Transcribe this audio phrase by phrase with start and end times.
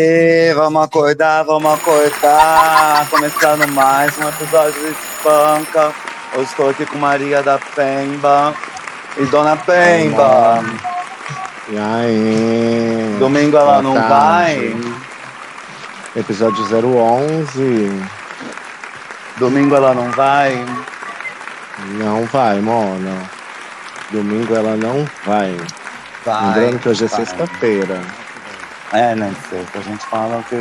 [0.00, 3.06] Aê, vamos acordar, vamos acordar.
[3.10, 5.92] Começando mais um episódio de Espanca.
[6.34, 8.54] Hoje estou aqui com Maria da Pemba
[9.18, 10.64] e Dona Pemba.
[11.68, 13.16] E aí?
[13.18, 14.08] Domingo ela não tarde.
[14.70, 14.76] vai?
[16.16, 18.02] Episódio 011.
[19.36, 20.64] Domingo ela não vai?
[21.98, 23.30] Não vai, Mona.
[24.10, 25.54] Domingo ela não vai.
[26.24, 26.46] Vai.
[26.46, 27.26] Lembrando que hoje é vai.
[27.26, 28.19] sexta-feira.
[28.92, 29.34] É, né?
[29.48, 30.56] Sexta a gente fala que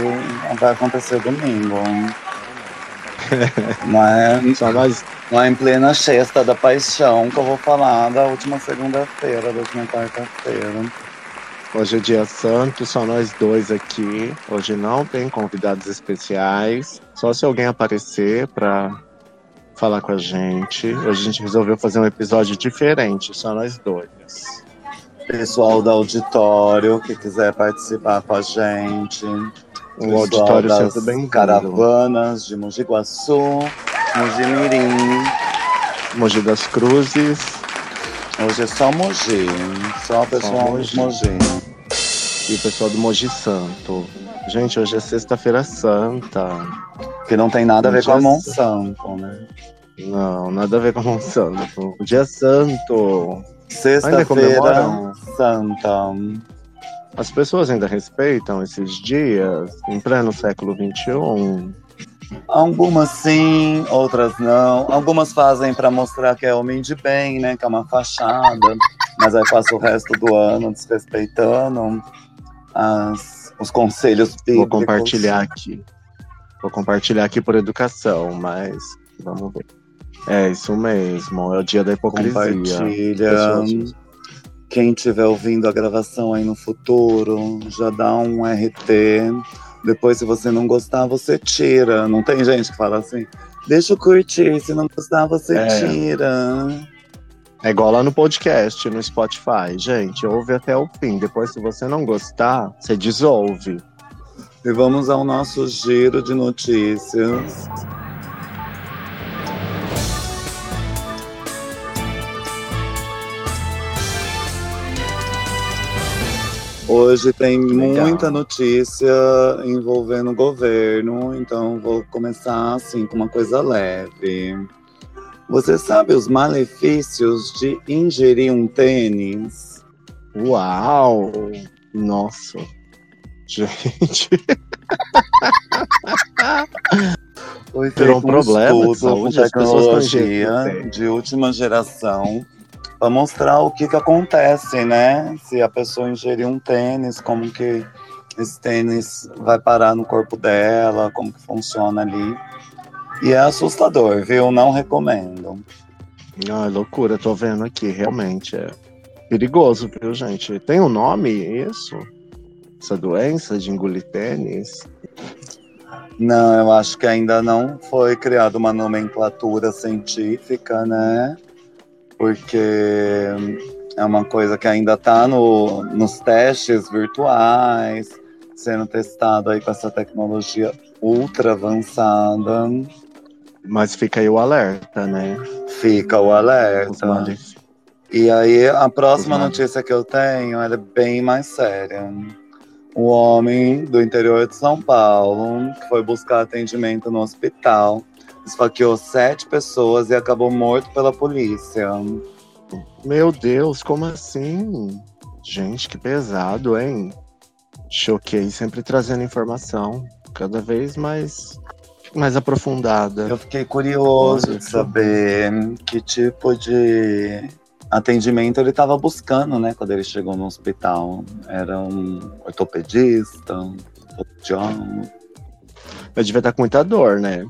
[0.59, 1.75] vai acontecer domingo.
[3.85, 5.03] Não é, Só nós.
[5.31, 9.59] não é em plena sexta da paixão que eu vou falar da última segunda-feira, da
[9.59, 10.73] última quarta-feira.
[11.75, 14.33] Hoje é dia santo, só nós dois aqui.
[14.49, 16.99] Hoje não tem convidados especiais.
[17.13, 18.99] Só se alguém aparecer pra
[19.75, 20.87] falar com a gente.
[20.87, 24.09] Hoje a gente resolveu fazer um episódio diferente, só nós dois.
[25.29, 29.23] Pessoal do auditório que quiser participar com a gente.
[29.99, 34.89] O auditório das sempre bem Caravanas de Mogi Guaçu, Mogi Mirim.
[36.15, 37.39] Mogi das Cruzes.
[38.43, 39.45] Hoje é só Mogi,
[40.07, 40.89] só o pessoal Mogi.
[40.89, 41.37] de Mogi.
[42.49, 44.07] E o pessoal do Mogi Santo.
[44.47, 46.65] Gente, hoje é sexta-feira santa.
[47.27, 49.47] Que não tem nada a ver com a Monsanto, né?
[49.99, 51.95] Não, nada a ver com o santo.
[51.99, 53.43] O dia santo.
[53.69, 55.13] Sexta-feira?
[55.37, 56.11] Santa.
[57.15, 61.73] As pessoas ainda respeitam esses dias, em pleno século XXI.
[62.47, 64.91] Algumas sim, outras não.
[64.91, 67.57] Algumas fazem para mostrar que é homem de bem, né?
[67.57, 68.75] Que é uma fachada.
[69.19, 72.01] Mas aí passa o resto do ano desrespeitando
[72.73, 74.79] as, os conselhos Vou bíblicos.
[74.79, 75.83] compartilhar aqui.
[76.61, 78.77] Vou compartilhar aqui por educação, mas
[79.23, 79.78] vamos ver.
[80.27, 82.33] É isso mesmo, é o dia da hipocrisia.
[82.33, 83.31] Compartilha.
[84.69, 89.31] Quem estiver ouvindo a gravação aí no futuro, já dá um RT.
[89.83, 92.07] Depois, se você não gostar, você tira.
[92.07, 93.25] Não tem gente que fala assim,
[93.67, 95.67] deixa eu curtir, se não gostar, você É.
[95.87, 96.67] tira.
[97.63, 99.77] É igual lá no podcast, no Spotify.
[99.77, 101.17] Gente, ouve até o fim.
[101.17, 103.77] Depois, se você não gostar, você dissolve.
[104.63, 107.67] E vamos ao nosso giro de notícias.
[116.89, 118.07] Hoje tem Legal.
[118.07, 119.07] muita notícia
[119.63, 124.57] envolvendo o governo, então vou começar assim com uma coisa leve.
[125.47, 129.85] Você sabe os malefícios de ingerir um tênis?
[130.35, 131.31] Uau!
[131.93, 132.57] Nossa!
[133.47, 134.29] Gente,
[137.71, 142.43] Foi Virou um feito problema de estudo com tecnologia de última geração
[142.99, 145.37] para mostrar o que, que acontece, né?
[145.43, 147.85] Se a pessoa ingerir um tênis, como que
[148.37, 152.37] esse tênis vai parar no corpo dela, como que funciona ali.
[153.23, 154.51] E é assustador, viu?
[154.51, 155.63] Não recomendo.
[156.49, 158.69] Ai, loucura, tô vendo aqui, realmente é
[159.29, 160.59] perigoso, viu, gente?
[160.59, 161.97] Tem um nome isso?
[162.81, 164.87] Essa doença de engolir tênis?
[166.17, 171.37] Não, eu acho que ainda não foi criada uma nomenclatura científica, né?
[172.19, 172.59] Porque
[173.95, 178.09] é uma coisa que ainda está no, nos testes virtuais,
[178.55, 182.69] sendo testado aí com essa tecnologia ultra avançada.
[183.65, 185.37] Mas fica aí o alerta, né?
[185.79, 187.25] Fica o alerta.
[188.11, 192.11] E aí, a próxima notícia que eu tenho ela é bem mais séria.
[192.95, 198.03] O homem do interior de São Paulo, que foi buscar atendimento no hospital,
[198.49, 201.89] esfaqueou sete pessoas e acabou morto pela polícia.
[203.05, 205.01] Meu Deus, como assim?
[205.43, 207.11] Gente, que pesado, hein?
[207.89, 211.59] Choquei, sempre trazendo informação cada vez mais,
[212.13, 213.27] mais aprofundada.
[213.27, 215.51] Eu fiquei curioso de saber
[215.85, 217.49] que tipo de
[217.89, 221.23] atendimento ele estava buscando, né, quando ele chegou no hospital.
[221.47, 223.55] Era um ortopedista,
[224.43, 225.01] John.
[226.15, 227.45] Eu devia estar com muita dor, né?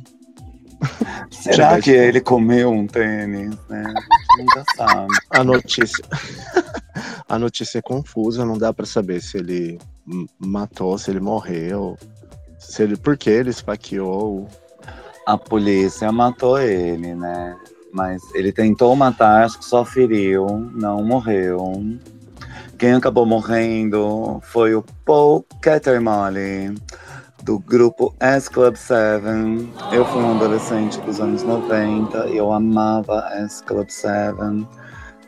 [1.31, 3.93] Será que ele comeu um tênis, né?
[4.37, 5.07] Nunca sabe.
[5.29, 6.03] A notícia.
[7.27, 9.79] A notícia é confusa, não dá pra saber se ele
[10.39, 11.95] matou, se ele morreu,
[12.57, 14.47] se ele por que ele esfaqueou.
[15.25, 17.55] A polícia matou ele, né?
[17.93, 21.59] Mas ele tentou matar, acho que só feriu, não morreu.
[22.77, 26.73] Quem acabou morrendo foi o Paul Catermole,
[27.49, 29.25] do grupo S Club 7.
[29.91, 34.37] Eu fui um adolescente dos anos 90 e eu amava S Club 7.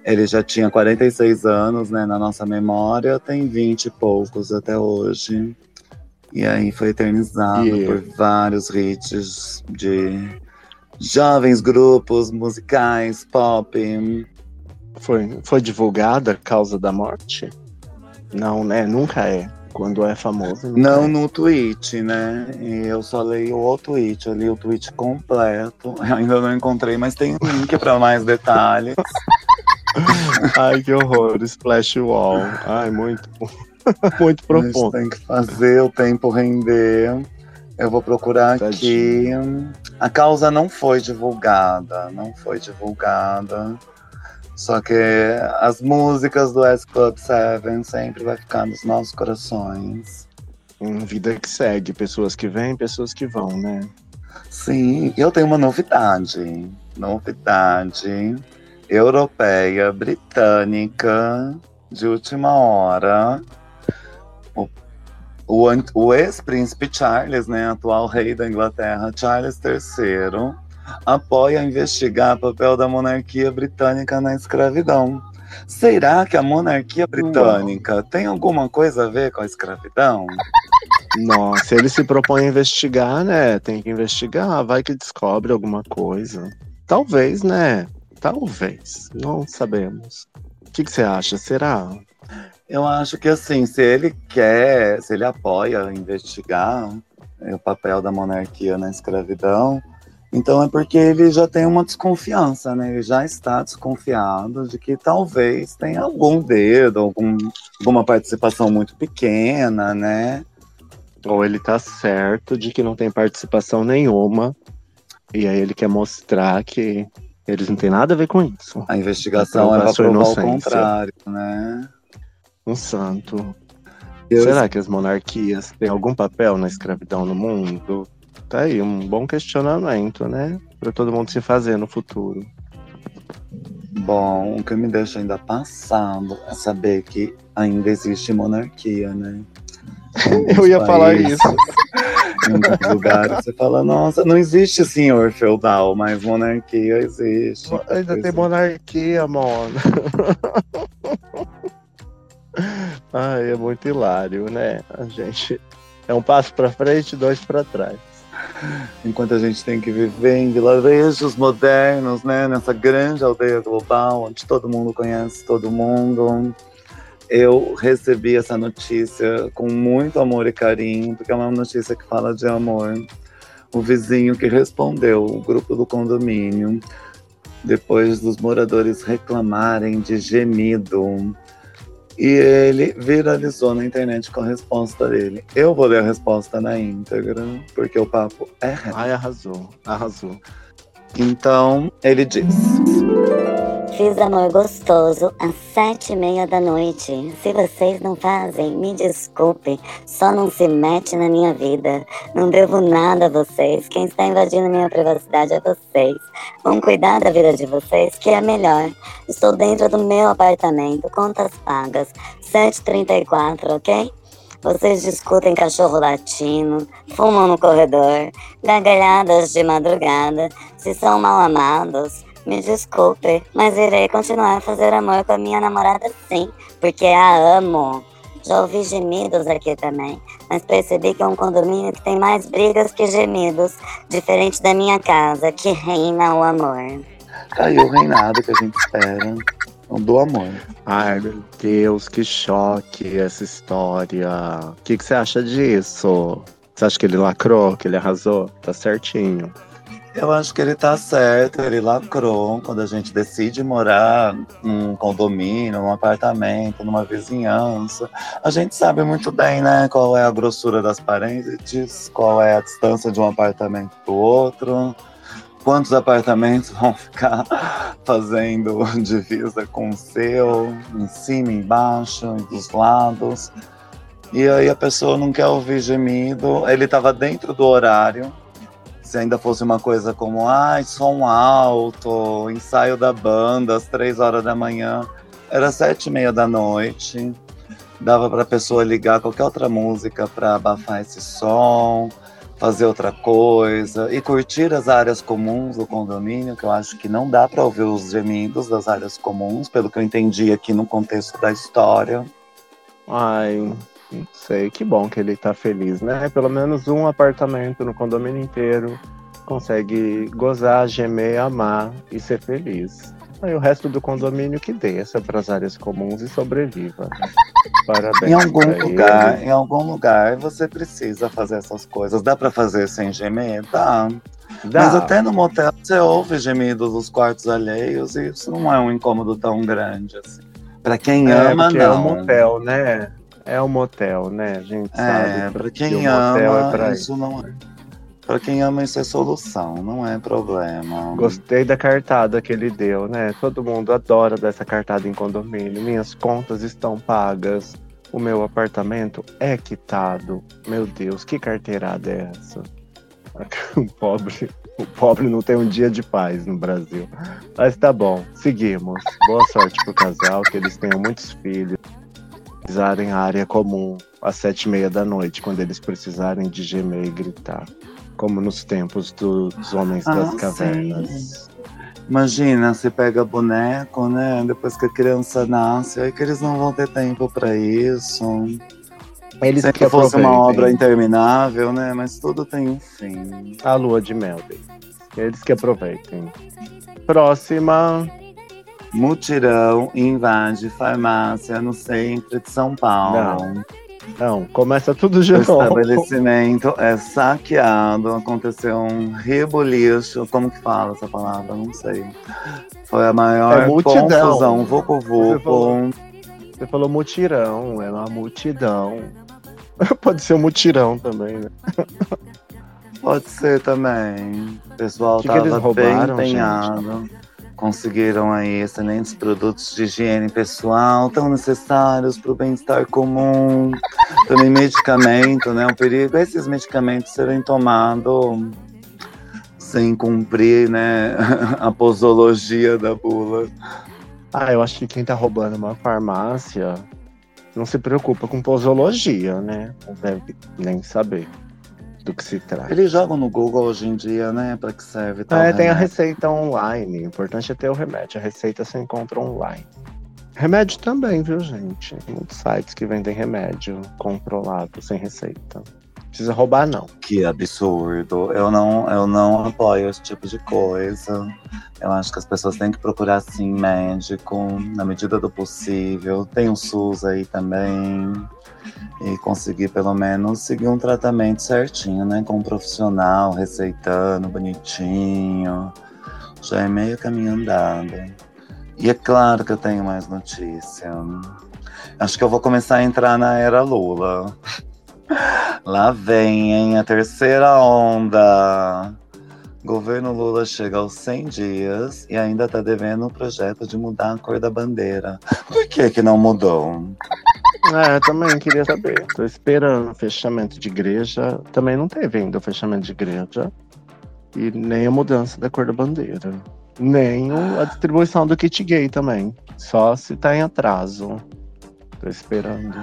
[0.06, 2.06] Ele já tinha 46 anos, né?
[2.06, 5.56] Na nossa memória, tem 20 e poucos até hoje.
[6.31, 10.29] E aí foi eternizado E- por vários hits de
[11.00, 14.27] jovens grupos musicais, pop.
[15.00, 17.50] Foi, foi divulgada a causa da morte?
[18.31, 18.85] Não, né?
[18.85, 19.50] Nunca é.
[19.73, 20.73] Quando é famoso.
[20.75, 21.07] Não é.
[21.07, 22.47] no tweet, né?
[22.59, 25.95] E eu só leio o tweet, eu li o tweet completo.
[25.97, 28.95] Eu ainda não encontrei, mas tem um link para mais detalhes.
[30.57, 31.41] Ai, que horror.
[31.44, 32.41] Splash Wall.
[32.65, 33.29] Ai, muito.
[34.19, 34.91] muito profundo.
[34.91, 37.21] tem que fazer o tempo render.
[37.77, 39.27] Eu vou procurar aqui.
[40.00, 43.75] A causa não foi divulgada, não foi divulgada.
[44.61, 44.93] Só que
[45.59, 50.27] as músicas do S Club 7 sempre vai ficar nos nossos corações.
[50.79, 51.91] Hum, Vida que segue.
[51.91, 53.79] Pessoas que vêm, pessoas que vão, né?
[54.51, 56.71] Sim, eu tenho uma novidade.
[56.95, 58.35] Novidade
[58.87, 61.57] europeia, britânica,
[61.91, 63.41] de última hora.
[64.55, 64.69] O,
[65.47, 65.65] o,
[65.95, 70.53] o ex-príncipe Charles, né, atual rei da Inglaterra, Charles III,
[71.06, 75.22] apoia investigar o papel da monarquia britânica na escravidão.
[75.68, 80.25] Será que a monarquia britânica tem alguma coisa a ver com a escravidão?
[81.18, 83.60] Nossa, ele se propõe a investigar, né?
[83.60, 86.50] Tem que investigar, vai que descobre alguma coisa.
[86.88, 87.88] Talvez, né?
[88.19, 89.10] Talvez.
[89.13, 90.28] Não sabemos.
[90.66, 91.38] O que, que você acha?
[91.38, 91.89] Será?
[92.69, 96.89] Eu acho que assim, se ele quer, se ele apoia investigar
[97.42, 99.81] é, o papel da monarquia na escravidão,
[100.33, 102.92] então é porque ele já tem uma desconfiança, né?
[102.92, 107.38] Ele já está desconfiado de que talvez tenha algum dedo, algum,
[107.80, 110.45] alguma participação muito pequena, né?
[111.25, 114.56] Ou ele tá certo de que não tem participação nenhuma.
[115.33, 117.07] E aí ele quer mostrar que
[117.48, 118.83] eles não têm nada a ver com isso.
[118.88, 120.44] A investigação Provar é sua provar o inocência.
[120.44, 121.89] contrário, né?
[122.66, 123.56] Um santo.
[124.30, 128.07] Será que as monarquias têm algum papel na escravidão no mundo?
[128.51, 130.59] Tá aí, um bom questionamento, né?
[130.77, 132.45] Pra todo mundo se fazer no futuro.
[134.01, 139.39] Bom, o que me deixa ainda passado é saber que ainda existe monarquia, né?
[140.57, 141.48] Eu ia alguns falar países, isso.
[142.50, 147.74] Em alguns lugares você fala, nossa, não existe senhor feudal, mas monarquia existe.
[147.89, 149.75] Ainda tem monarquia, mano.
[153.13, 154.81] Ai, é muito hilário, né?
[154.89, 155.62] A gente.
[156.06, 158.10] É um passo pra frente e dois pra trás.
[159.03, 162.47] Enquanto a gente tem que viver em vilarejos modernos, né?
[162.47, 166.53] Nessa grande aldeia global, onde todo mundo conhece todo mundo.
[167.29, 172.35] Eu recebi essa notícia com muito amor e carinho, porque é uma notícia que fala
[172.35, 172.93] de amor.
[173.73, 176.80] O vizinho que respondeu, o grupo do condomínio,
[177.63, 181.35] depois dos moradores reclamarem de gemido.
[182.18, 185.44] E ele viralizou na internet com a resposta dele.
[185.56, 188.95] Eu vou ler a resposta na íntegra, porque o papo é reto.
[188.95, 190.39] Ai, arrasou, arrasou.
[191.18, 192.45] Então, ele diz:
[193.98, 197.36] Fiz amor gostoso às sete e meia da noite.
[197.44, 199.80] Se vocês não fazem, me desculpe.
[200.06, 202.06] Só não se mete na minha vida.
[202.33, 203.88] Não devo nada a vocês.
[203.90, 206.16] Quem está invadindo minha privacidade é vocês.
[206.64, 208.90] Vão cuidar da vida de vocês, que é melhor.
[209.28, 212.07] Estou dentro do meu apartamento, contas pagas.
[212.42, 214.12] 7h34, ok?
[214.62, 218.31] Vocês discutem cachorro latino, fumam no corredor,
[218.64, 220.50] gargalhadas de madrugada.
[220.78, 225.60] Se são mal amados, me desculpe, mas irei continuar a fazer amor com a minha
[225.60, 228.04] namorada sim, porque a amo.
[228.44, 230.19] Já ouvi gemidos aqui também,
[230.50, 233.76] mas percebi que é um condomínio que tem mais brigas que gemidos,
[234.10, 237.04] diferente da minha casa, que reina o amor.
[237.52, 239.36] caiu o reinado que a gente espera
[240.00, 240.50] do amor.
[240.86, 244.28] Ai, meu Deus, que choque essa história.
[244.69, 246.42] O que, que você acha disso?
[246.74, 248.50] Você acha que ele lacrou, que ele arrasou?
[248.62, 249.54] Tá certinho.
[250.13, 255.80] Eu acho que ele tá certo, ele lacrou quando a gente decide morar num condomínio,
[255.80, 258.09] num apartamento, numa vizinhança.
[258.44, 262.61] A gente sabe muito bem, né, qual é a grossura das paredes, qual é a
[262.61, 264.94] distância de um apartamento do outro,
[265.63, 267.45] quantos apartamentos vão ficar
[268.03, 273.49] fazendo divisa com o seu, em cima, embaixo, dos lados.
[274.33, 276.68] E aí a pessoa não quer ouvir gemido.
[276.69, 278.31] Ele estava dentro do horário.
[279.11, 284.21] Se ainda fosse uma coisa como, ai, ah, som alto, ensaio da banda às três
[284.21, 285.06] horas da manhã,
[285.49, 287.33] era sete e meia da noite.
[287.99, 292.07] Dava para a pessoa ligar qualquer outra música para abafar esse som
[292.56, 297.30] fazer outra coisa e curtir as áreas comuns do condomínio, que eu acho que não
[297.30, 301.37] dá para ouvir os gemidos das áreas comuns, pelo que eu entendi aqui no contexto
[301.41, 302.25] da história.
[303.06, 303.73] Ai,
[304.11, 306.30] não sei, que bom que ele tá feliz, né?
[306.30, 308.99] Pelo menos um apartamento no condomínio inteiro
[309.45, 313.13] consegue gozar, gemer, amar e ser feliz.
[313.41, 317.09] Aí o resto do condomínio que desça para as áreas comuns e sobreviva.
[317.87, 318.31] Parabéns.
[318.31, 319.45] Em algum lugar, ele.
[319.45, 322.21] em algum lugar você precisa fazer essas coisas.
[322.21, 323.63] Dá para fazer sem gemer?
[323.71, 324.07] Dá.
[324.63, 324.83] Dá.
[324.85, 328.91] Mas até no motel você ouve gemidos dos quartos alheios e isso não é um
[328.91, 330.41] incômodo tão grande assim.
[330.83, 331.81] Para quem é, ama, não.
[331.81, 333.11] É um motel, né?
[333.45, 334.57] É um motel, né?
[334.57, 335.54] A gente é, sabe.
[335.54, 337.54] Para quem ama, é pra isso não é.
[338.26, 341.16] Para quem ama, isso é solução, não é problema.
[341.16, 343.33] Gostei da cartada que ele deu, né?
[343.42, 345.81] Todo mundo adora dessa cartada em condomínio.
[345.81, 347.76] Minhas contas estão pagas.
[348.12, 350.44] O meu apartamento é quitado.
[350.68, 352.62] Meu Deus, que carteirada é essa?
[353.78, 357.10] O pobre, o pobre não tem um dia de paz no Brasil.
[357.57, 359.02] Mas tá bom, seguimos.
[359.28, 361.78] Boa sorte pro casal, que eles tenham muitos filhos.
[362.71, 367.04] Usarem a área comum às sete e meia da noite, quando eles precisarem de gemer
[367.04, 367.66] e gritar
[368.16, 371.09] como nos tempos dos homens ah, das cavernas.
[371.09, 371.51] Sim.
[372.07, 374.42] Imagina, você pega boneco, né?
[374.47, 378.23] Depois que a criança nasce, aí que eles não vão ter tempo para isso.
[379.42, 381.94] Eles Sempre que fosse uma obra interminável, né?
[381.94, 383.57] Mas tudo tem um fim.
[383.66, 384.66] A lua de mel deles.
[385.18, 386.31] Eles que aproveitem.
[387.06, 388.07] Próxima.
[388.94, 393.54] Mutirão invade farmácia no centro de São Paulo.
[393.54, 393.66] Não.
[394.18, 395.57] Não, começa tudo de novo.
[395.57, 401.56] O estabelecimento é saqueado, aconteceu um rebuliço, como que fala essa palavra?
[401.56, 402.06] Não sei.
[402.86, 405.24] Foi a maior é confusão, vucu vucu.
[405.24, 405.90] Você falou,
[406.57, 409.02] você falou mutirão, é uma multidão.
[410.02, 411.50] Pode ser um mutirão também, né?
[413.02, 414.60] Pode ser também.
[414.71, 416.81] O pessoal que tava que bem empenhado.
[416.81, 417.31] Gente?
[417.61, 423.69] Conseguiram aí excelentes produtos de higiene pessoal, tão necessários para o bem-estar comum,
[424.27, 425.68] também medicamento, né?
[425.68, 428.49] O perigo é esses medicamentos serem tomados
[429.59, 431.15] sem cumprir, né,
[431.61, 433.47] a posologia da bula.
[434.33, 436.73] Ah, eu acho que quem tá roubando uma farmácia
[437.56, 439.75] não se preocupa com posologia, né?
[439.85, 441.27] Não deve nem saber
[442.03, 442.71] do que se trata.
[442.71, 444.57] Eles jogam no Google hoje em dia, né?
[444.59, 446.99] Para que serve tal É, tem a receita online.
[446.99, 448.19] O importante é ter o remédio.
[448.19, 449.65] A receita você encontra online.
[450.35, 451.95] Remédio também, viu, gente?
[452.07, 455.61] Muitos sites que vendem remédio controlado, sem receita.
[456.07, 456.87] Precisa roubar, não.
[456.99, 458.33] Que absurdo.
[458.33, 461.25] Eu não, eu não apoio esse tipo de coisa.
[461.79, 466.25] Eu acho que as pessoas têm que procurar, sim, médico, na medida do possível.
[466.25, 468.11] Tem o SUS aí também
[469.01, 472.23] e conseguir pelo menos seguir um tratamento certinho, né?
[472.25, 475.71] Com um profissional, receitando bonitinho.
[476.41, 477.94] Já é meio caminho andado.
[478.77, 480.91] E é claro que eu tenho mais notícia.
[481.99, 484.35] Acho que eu vou começar a entrar na era Lula.
[485.65, 486.77] Lá vem, hein?
[486.77, 488.94] A terceira onda.
[489.63, 494.18] Governo Lula chega aos 100 dias e ainda tá devendo o projeto de mudar a
[494.18, 495.19] cor da bandeira.
[495.47, 496.95] Por que que não mudou?
[497.73, 499.06] É, também queria saber.
[499.15, 501.39] Tô esperando fechamento de igreja.
[501.51, 503.51] Também não teve ainda o fechamento de igreja.
[504.35, 506.33] E nem a mudança da cor da bandeira.
[506.80, 509.35] Nem a distribuição do kit gay também.
[509.57, 511.18] Só se tá em atraso.
[511.99, 512.75] Tô esperando.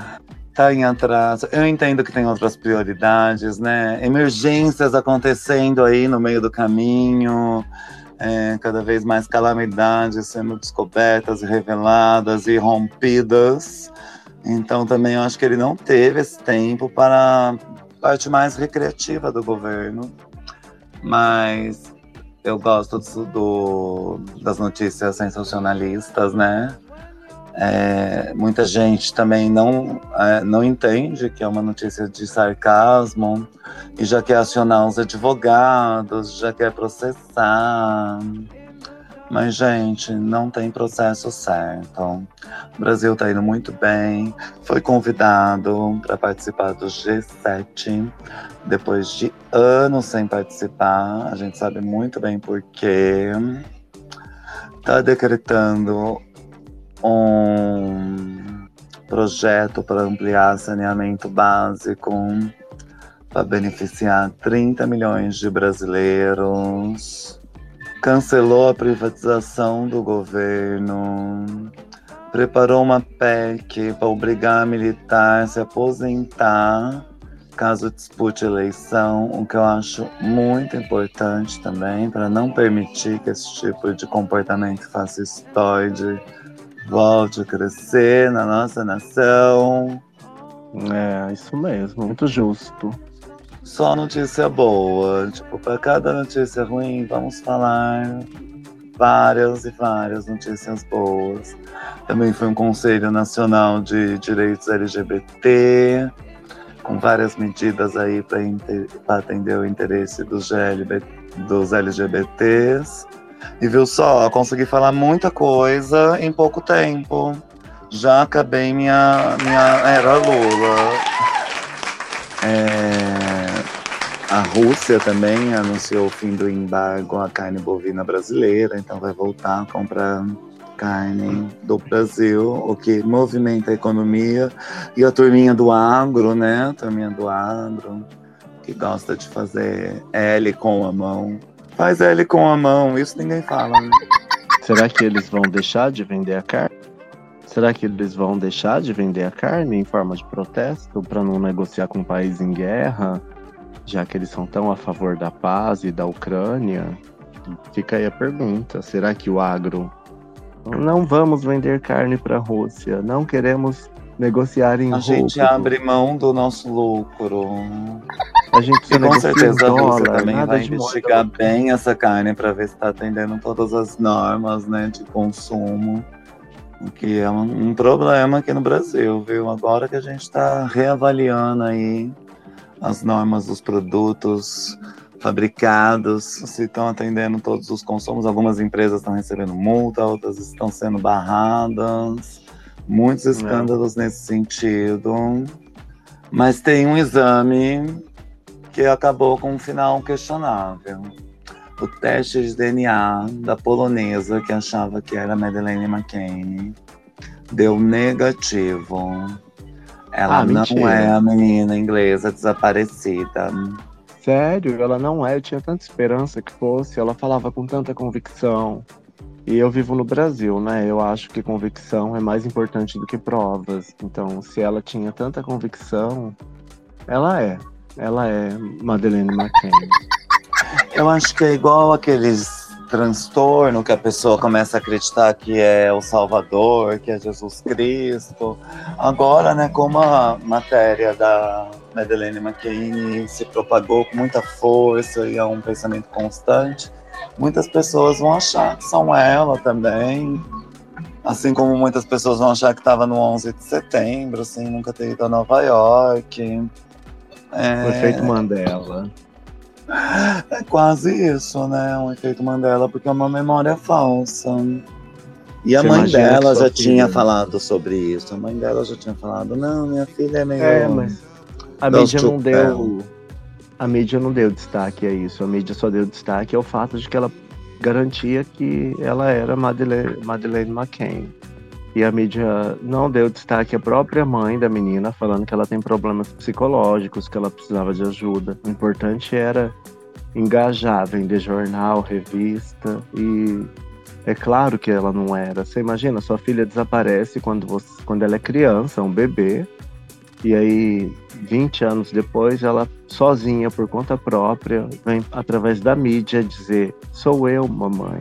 [0.54, 1.48] Tá em atraso.
[1.50, 3.98] Eu entendo que tem outras prioridades, né?
[4.04, 7.64] Emergências acontecendo aí no meio do caminho.
[8.20, 13.92] É, cada vez mais calamidades sendo descobertas reveladas e rompidas.
[14.48, 19.30] Então também eu acho que ele não teve esse tempo para a parte mais recreativa
[19.30, 20.10] do governo.
[21.02, 21.92] Mas
[22.42, 26.74] eu gosto do, do das notícias sensacionalistas, né?
[27.60, 33.48] É, muita gente também não, é, não entende que é uma notícia de sarcasmo
[33.98, 38.20] e já quer acionar os advogados, já quer processar.
[39.30, 42.02] Mas, gente, não tem processo certo.
[42.02, 42.26] O
[42.78, 44.34] Brasil está indo muito bem.
[44.62, 48.10] Foi convidado para participar do G7
[48.64, 51.28] depois de anos sem participar.
[51.30, 53.30] A gente sabe muito bem por quê.
[54.78, 56.22] Está decretando
[57.04, 58.66] um
[59.06, 62.10] projeto para ampliar saneamento básico
[63.28, 67.37] para beneficiar 30 milhões de brasileiros
[68.00, 71.70] cancelou a privatização do governo,
[72.30, 77.04] preparou uma PEC para obrigar a militar a se aposentar
[77.56, 83.52] caso dispute eleição, o que eu acho muito importante também, para não permitir que esse
[83.56, 86.22] tipo de comportamento fascistoide
[86.88, 90.00] volte a crescer na nossa nação.
[90.94, 92.90] É, isso mesmo, muito justo
[93.68, 95.30] só notícia boa.
[95.30, 98.20] Tipo, para cada notícia ruim, vamos falar
[98.96, 101.56] várias e várias notícias boas.
[102.06, 106.10] Também foi um Conselho Nacional de Direitos LGBT,
[106.82, 108.24] com várias medidas aí
[109.06, 111.02] para atender o interesse dos, GLB,
[111.46, 113.06] dos LGBTs.
[113.60, 117.36] E viu só, consegui falar muita coisa em pouco tempo.
[117.90, 120.76] Já acabei minha, minha era Lula.
[122.42, 123.37] É...
[124.30, 129.62] A Rússia também anunciou o fim do embargo à carne bovina brasileira, então vai voltar
[129.62, 130.26] a comprar
[130.76, 134.50] carne do Brasil, o que movimenta a economia.
[134.94, 136.68] E a turminha do agro, né?
[136.68, 138.04] A turminha do agro,
[138.62, 141.40] que gosta de fazer L com a mão.
[141.74, 143.80] Faz L com a mão, isso ninguém fala.
[143.80, 143.90] Né?
[144.60, 146.76] Será que eles vão deixar de vender a carne?
[147.46, 151.38] Será que eles vão deixar de vender a carne em forma de protesto para não
[151.38, 153.22] negociar com um país em guerra?
[153.88, 156.96] Já que eles são tão a favor da paz e da Ucrânia,
[157.72, 159.90] fica aí a pergunta: será que o agro
[160.66, 166.16] não vamos vender carne para a Rússia, não queremos negociar em A gente abre mão
[166.16, 167.42] do nosso lucro.
[168.52, 172.68] A gente e com certeza a Rússia também vai investigar bem essa carne para ver
[172.68, 176.04] se está atendendo todas as normas né, de consumo.
[176.80, 179.50] O que é um, um problema aqui no Brasil, viu?
[179.50, 182.12] Agora que a gente está reavaliando aí
[182.80, 184.78] as normas dos produtos
[185.20, 188.26] fabricados, se estão atendendo todos os consumos.
[188.26, 192.42] Algumas empresas estão recebendo multa, outras estão sendo barradas.
[192.86, 193.30] Muitos é.
[193.30, 194.04] escândalos é.
[194.04, 195.44] nesse sentido.
[196.30, 198.02] Mas tem um exame
[198.72, 201.02] que acabou com um final questionável.
[201.80, 206.74] O teste de DNA da polonesa, que achava que era Madeleine McCain,
[207.52, 209.26] deu negativo.
[210.18, 210.90] Ela ah, não mentira.
[210.90, 213.52] é a menina inglesa desaparecida.
[214.20, 215.36] Sério, ela não é.
[215.36, 216.98] Eu tinha tanta esperança que fosse.
[216.98, 218.84] Ela falava com tanta convicção.
[219.46, 220.84] E eu vivo no Brasil, né?
[220.90, 223.94] Eu acho que convicção é mais importante do que provas.
[224.02, 226.36] Então, se ela tinha tanta convicção,
[227.06, 227.56] ela é.
[227.96, 229.70] Ela é Madeleine McCann.
[230.94, 232.57] Eu acho que é igual aqueles
[232.88, 238.58] transtorno que a pessoa começa a acreditar que é o Salvador, que é Jesus Cristo.
[238.98, 245.44] Agora, né, como a matéria da Madeleine McCain se propagou com muita força e é
[245.44, 246.90] um pensamento constante,
[247.38, 250.42] muitas pessoas vão achar que são ela também.
[251.24, 255.10] Assim como muitas pessoas vão achar que estava no 11 de setembro, assim, nunca ter
[255.10, 256.68] ido a Nova York.
[257.52, 257.84] É...
[257.84, 259.10] O efeito Mandela.
[260.50, 261.98] É quase isso, né?
[261.98, 264.50] Um efeito Mandela, porque é uma memória falsa.
[265.64, 266.70] E a Você mãe dela já filha...
[266.70, 268.34] tinha falado sobre isso.
[268.34, 270.62] A mãe dela já tinha falado, não, minha filha é meio.
[270.62, 271.22] É, mas
[271.80, 272.98] a mídia não deu.
[273.78, 275.42] A mídia não deu destaque a isso.
[275.42, 277.30] A mídia só deu destaque ao fato de que ela
[277.80, 281.28] garantia que ela era Madeleine, Madeleine McCain.
[281.94, 285.80] E a mídia não deu destaque à própria mãe da menina, falando que ela tem
[285.80, 288.58] problemas psicológicos, que ela precisava de ajuda.
[288.64, 289.72] O importante era
[290.34, 293.64] engajar, vender jornal, revista e
[294.26, 295.64] é claro que ela não era.
[295.64, 299.66] Você imagina, sua filha desaparece quando, você, quando ela é criança, um bebê,
[300.44, 306.94] e aí 20 anos depois ela sozinha por conta própria vem através da mídia dizer
[307.10, 308.20] sou eu, mamãe.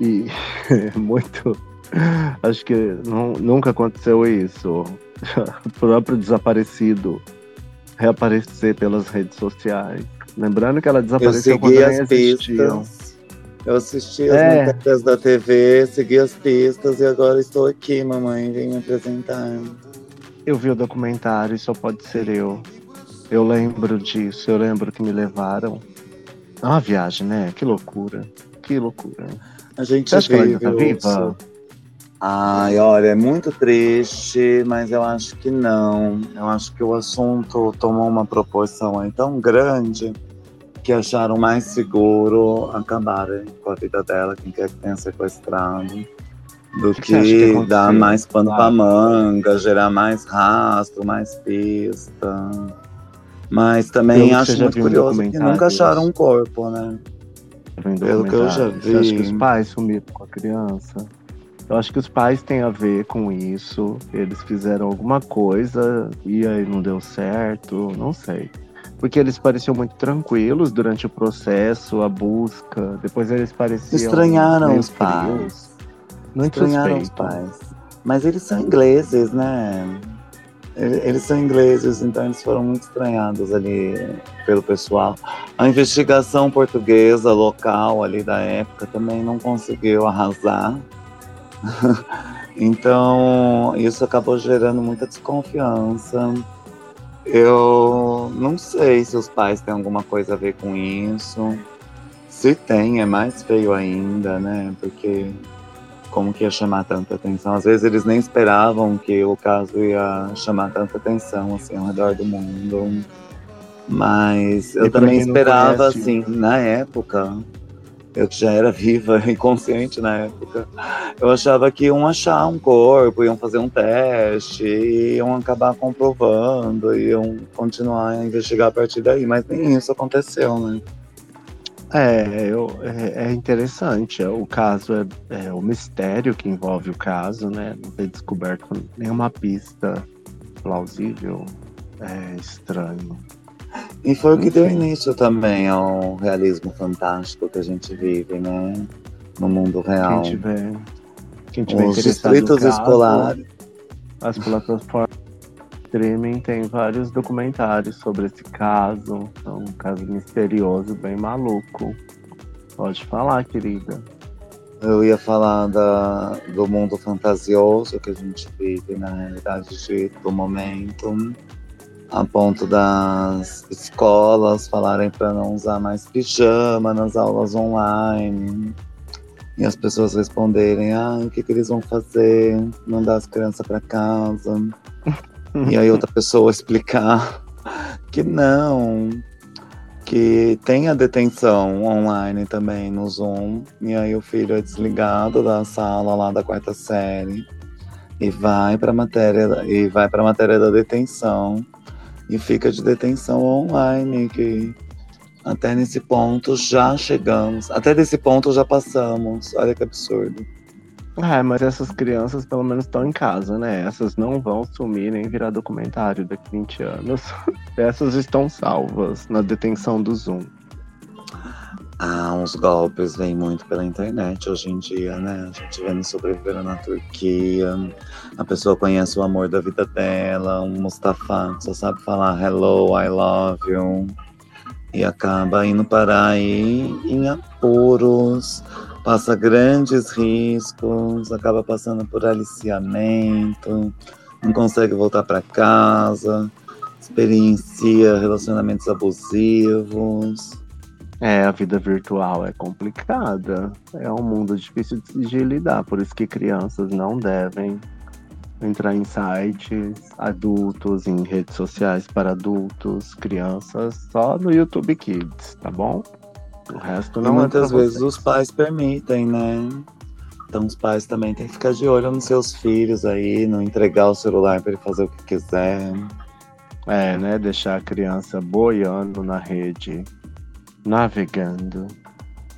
[0.00, 0.26] E
[0.70, 1.56] é muito
[2.42, 2.74] Acho que
[3.06, 4.84] não, nunca aconteceu isso.
[5.66, 7.20] O próprio desaparecido
[7.96, 10.04] reaparecer pelas redes sociais.
[10.36, 12.84] Lembrando que ela desapareceu quando nem existiam.
[13.66, 14.66] Eu assisti as É.
[14.66, 18.52] matérias da TV, segui as pistas e agora estou aqui, mamãe.
[18.52, 19.58] Vem me apresentar.
[20.46, 22.62] Eu vi o documentário e só pode ser eu.
[23.28, 25.80] Eu lembro disso, eu lembro que me levaram.
[26.62, 27.52] É uma viagem, né?
[27.54, 28.24] Que loucura.
[28.62, 29.26] Que loucura.
[29.76, 31.36] A gente Você acha que ela ainda vive tá viva?
[32.20, 36.20] Ai, olha, é muito triste, mas eu acho que não.
[36.34, 40.12] Eu acho que o assunto tomou uma proporção aí tão grande
[40.82, 45.94] que acharam mais seguro acabarem com a vida dela, quem quer que tenha sequestrado,
[46.80, 48.74] do que que que, dar mais pano pra Claro.
[48.74, 52.50] manga, gerar mais rastro, mais pista.
[53.50, 56.98] Mas também que acho muito curioso que nunca acharam um corpo, né?
[58.00, 58.82] Pelo que eu já documentário.
[58.82, 59.38] Você acha que os vi.
[59.38, 61.06] pais sumiram com a criança?
[61.68, 63.96] Eu acho que os pais têm a ver com isso.
[64.12, 68.50] Eles fizeram alguma coisa e aí não deu certo, não sei.
[68.98, 72.98] Porque eles pareciam muito tranquilos durante o processo, a busca.
[73.02, 73.96] Depois eles pareciam.
[74.00, 75.36] Estranharam os pais.
[75.36, 75.68] frios.
[76.34, 77.60] Muito Estranharam os pais.
[78.04, 80.00] Mas eles são ingleses, né?
[80.74, 83.94] Ele- Eles são ingleses, então eles foram muito estranhados ali
[84.46, 85.16] pelo pessoal.
[85.58, 90.76] A investigação portuguesa local ali da época também não conseguiu arrasar.
[92.56, 96.32] então isso acabou gerando muita desconfiança.
[97.24, 101.58] Eu não sei se os pais têm alguma coisa a ver com isso.
[102.28, 104.72] Se tem, é mais feio ainda, né?
[104.80, 105.30] Porque
[106.10, 107.54] como que ia chamar tanta atenção?
[107.54, 112.14] Às vezes eles nem esperavam que o caso ia chamar tanta atenção assim ao redor
[112.14, 113.04] do mundo.
[113.86, 117.36] Mas eu também esperava conhece- assim, na época,
[118.18, 120.66] eu já era viva e consciente na época,
[121.20, 127.36] eu achava que iam achar um corpo, iam fazer um teste, iam acabar comprovando, iam
[127.54, 130.80] continuar a investigar a partir daí, mas nem isso aconteceu, né?
[131.94, 134.22] É, eu, é, é interessante.
[134.22, 137.74] O caso é, é o mistério que envolve o caso, né?
[137.82, 140.04] Não ter descoberto nenhuma pista
[140.62, 141.46] plausível.
[142.00, 143.16] É estranho.
[144.04, 148.72] E foi o que deu início também ao realismo fantástico que a gente vive, né?
[149.40, 150.22] No mundo real.
[150.22, 150.72] Quem tiver,
[151.52, 153.46] quem tiver Os distritos caso, escolares.
[154.22, 155.18] As plataformas
[155.86, 159.28] streaming tem vários documentários sobre esse caso.
[159.44, 161.94] É um caso misterioso, bem maluco.
[162.76, 164.02] Pode falar, querida.
[164.80, 170.30] Eu ia falar da, do mundo fantasioso que a gente vive na realidade de- do
[170.30, 171.34] momento,
[172.10, 178.74] a ponto das escolas falarem para não usar mais pijama nas aulas online.
[179.56, 182.56] E as pessoas responderem, ah, o que, que eles vão fazer?
[182.86, 184.56] Mandar as crianças para casa.
[185.68, 187.42] E aí outra pessoa explicar
[188.12, 189.10] que não,
[190.04, 195.64] que tem a detenção online também no Zoom, e aí o filho é desligado da
[195.64, 197.46] sala lá da quarta série
[198.20, 201.64] e vai para matéria e vai para matéria da detenção
[202.28, 204.74] e fica de detenção online que
[205.44, 209.54] até nesse ponto já chegamos, até desse ponto já passamos.
[209.54, 210.44] Olha que absurdo.
[211.16, 213.84] É, mas essas crianças pelo menos estão em casa, né?
[213.84, 217.22] Essas não vão sumir nem virar documentário daqui 20 anos.
[217.76, 220.42] Essas estão salvas na detenção do Zoom.
[222.00, 225.50] Ah, uns golpes vêm muito pela internet hoje em dia, né?
[225.50, 227.74] A gente vendo sobreviver na Turquia.
[228.36, 232.96] A pessoa conhece o amor da vida dela, um Mustafa que só sabe falar hello,
[232.96, 234.06] I love you.
[234.94, 238.62] E acaba indo parar aí em apuros,
[239.02, 243.92] passa grandes riscos, acaba passando por aliciamento,
[244.40, 246.48] não consegue voltar para casa,
[247.00, 250.67] experiencia relacionamentos abusivos.
[251.20, 253.72] É, a vida virtual é complicada.
[253.94, 257.80] É um mundo difícil de lidar, por isso que crianças não devem
[258.60, 265.70] entrar em sites adultos, em redes sociais para adultos, crianças, só no YouTube Kids, tá
[265.70, 266.02] bom?
[266.72, 268.02] O resto E não muitas é vezes vocês.
[268.02, 269.68] os pais permitem, né?
[270.48, 274.08] Então os pais também têm que ficar de olho nos seus filhos aí, não entregar
[274.10, 275.92] o celular para ele fazer o que quiser.
[276.86, 277.38] É, né?
[277.38, 280.04] Deixar a criança boiando na rede,
[280.84, 281.86] navegando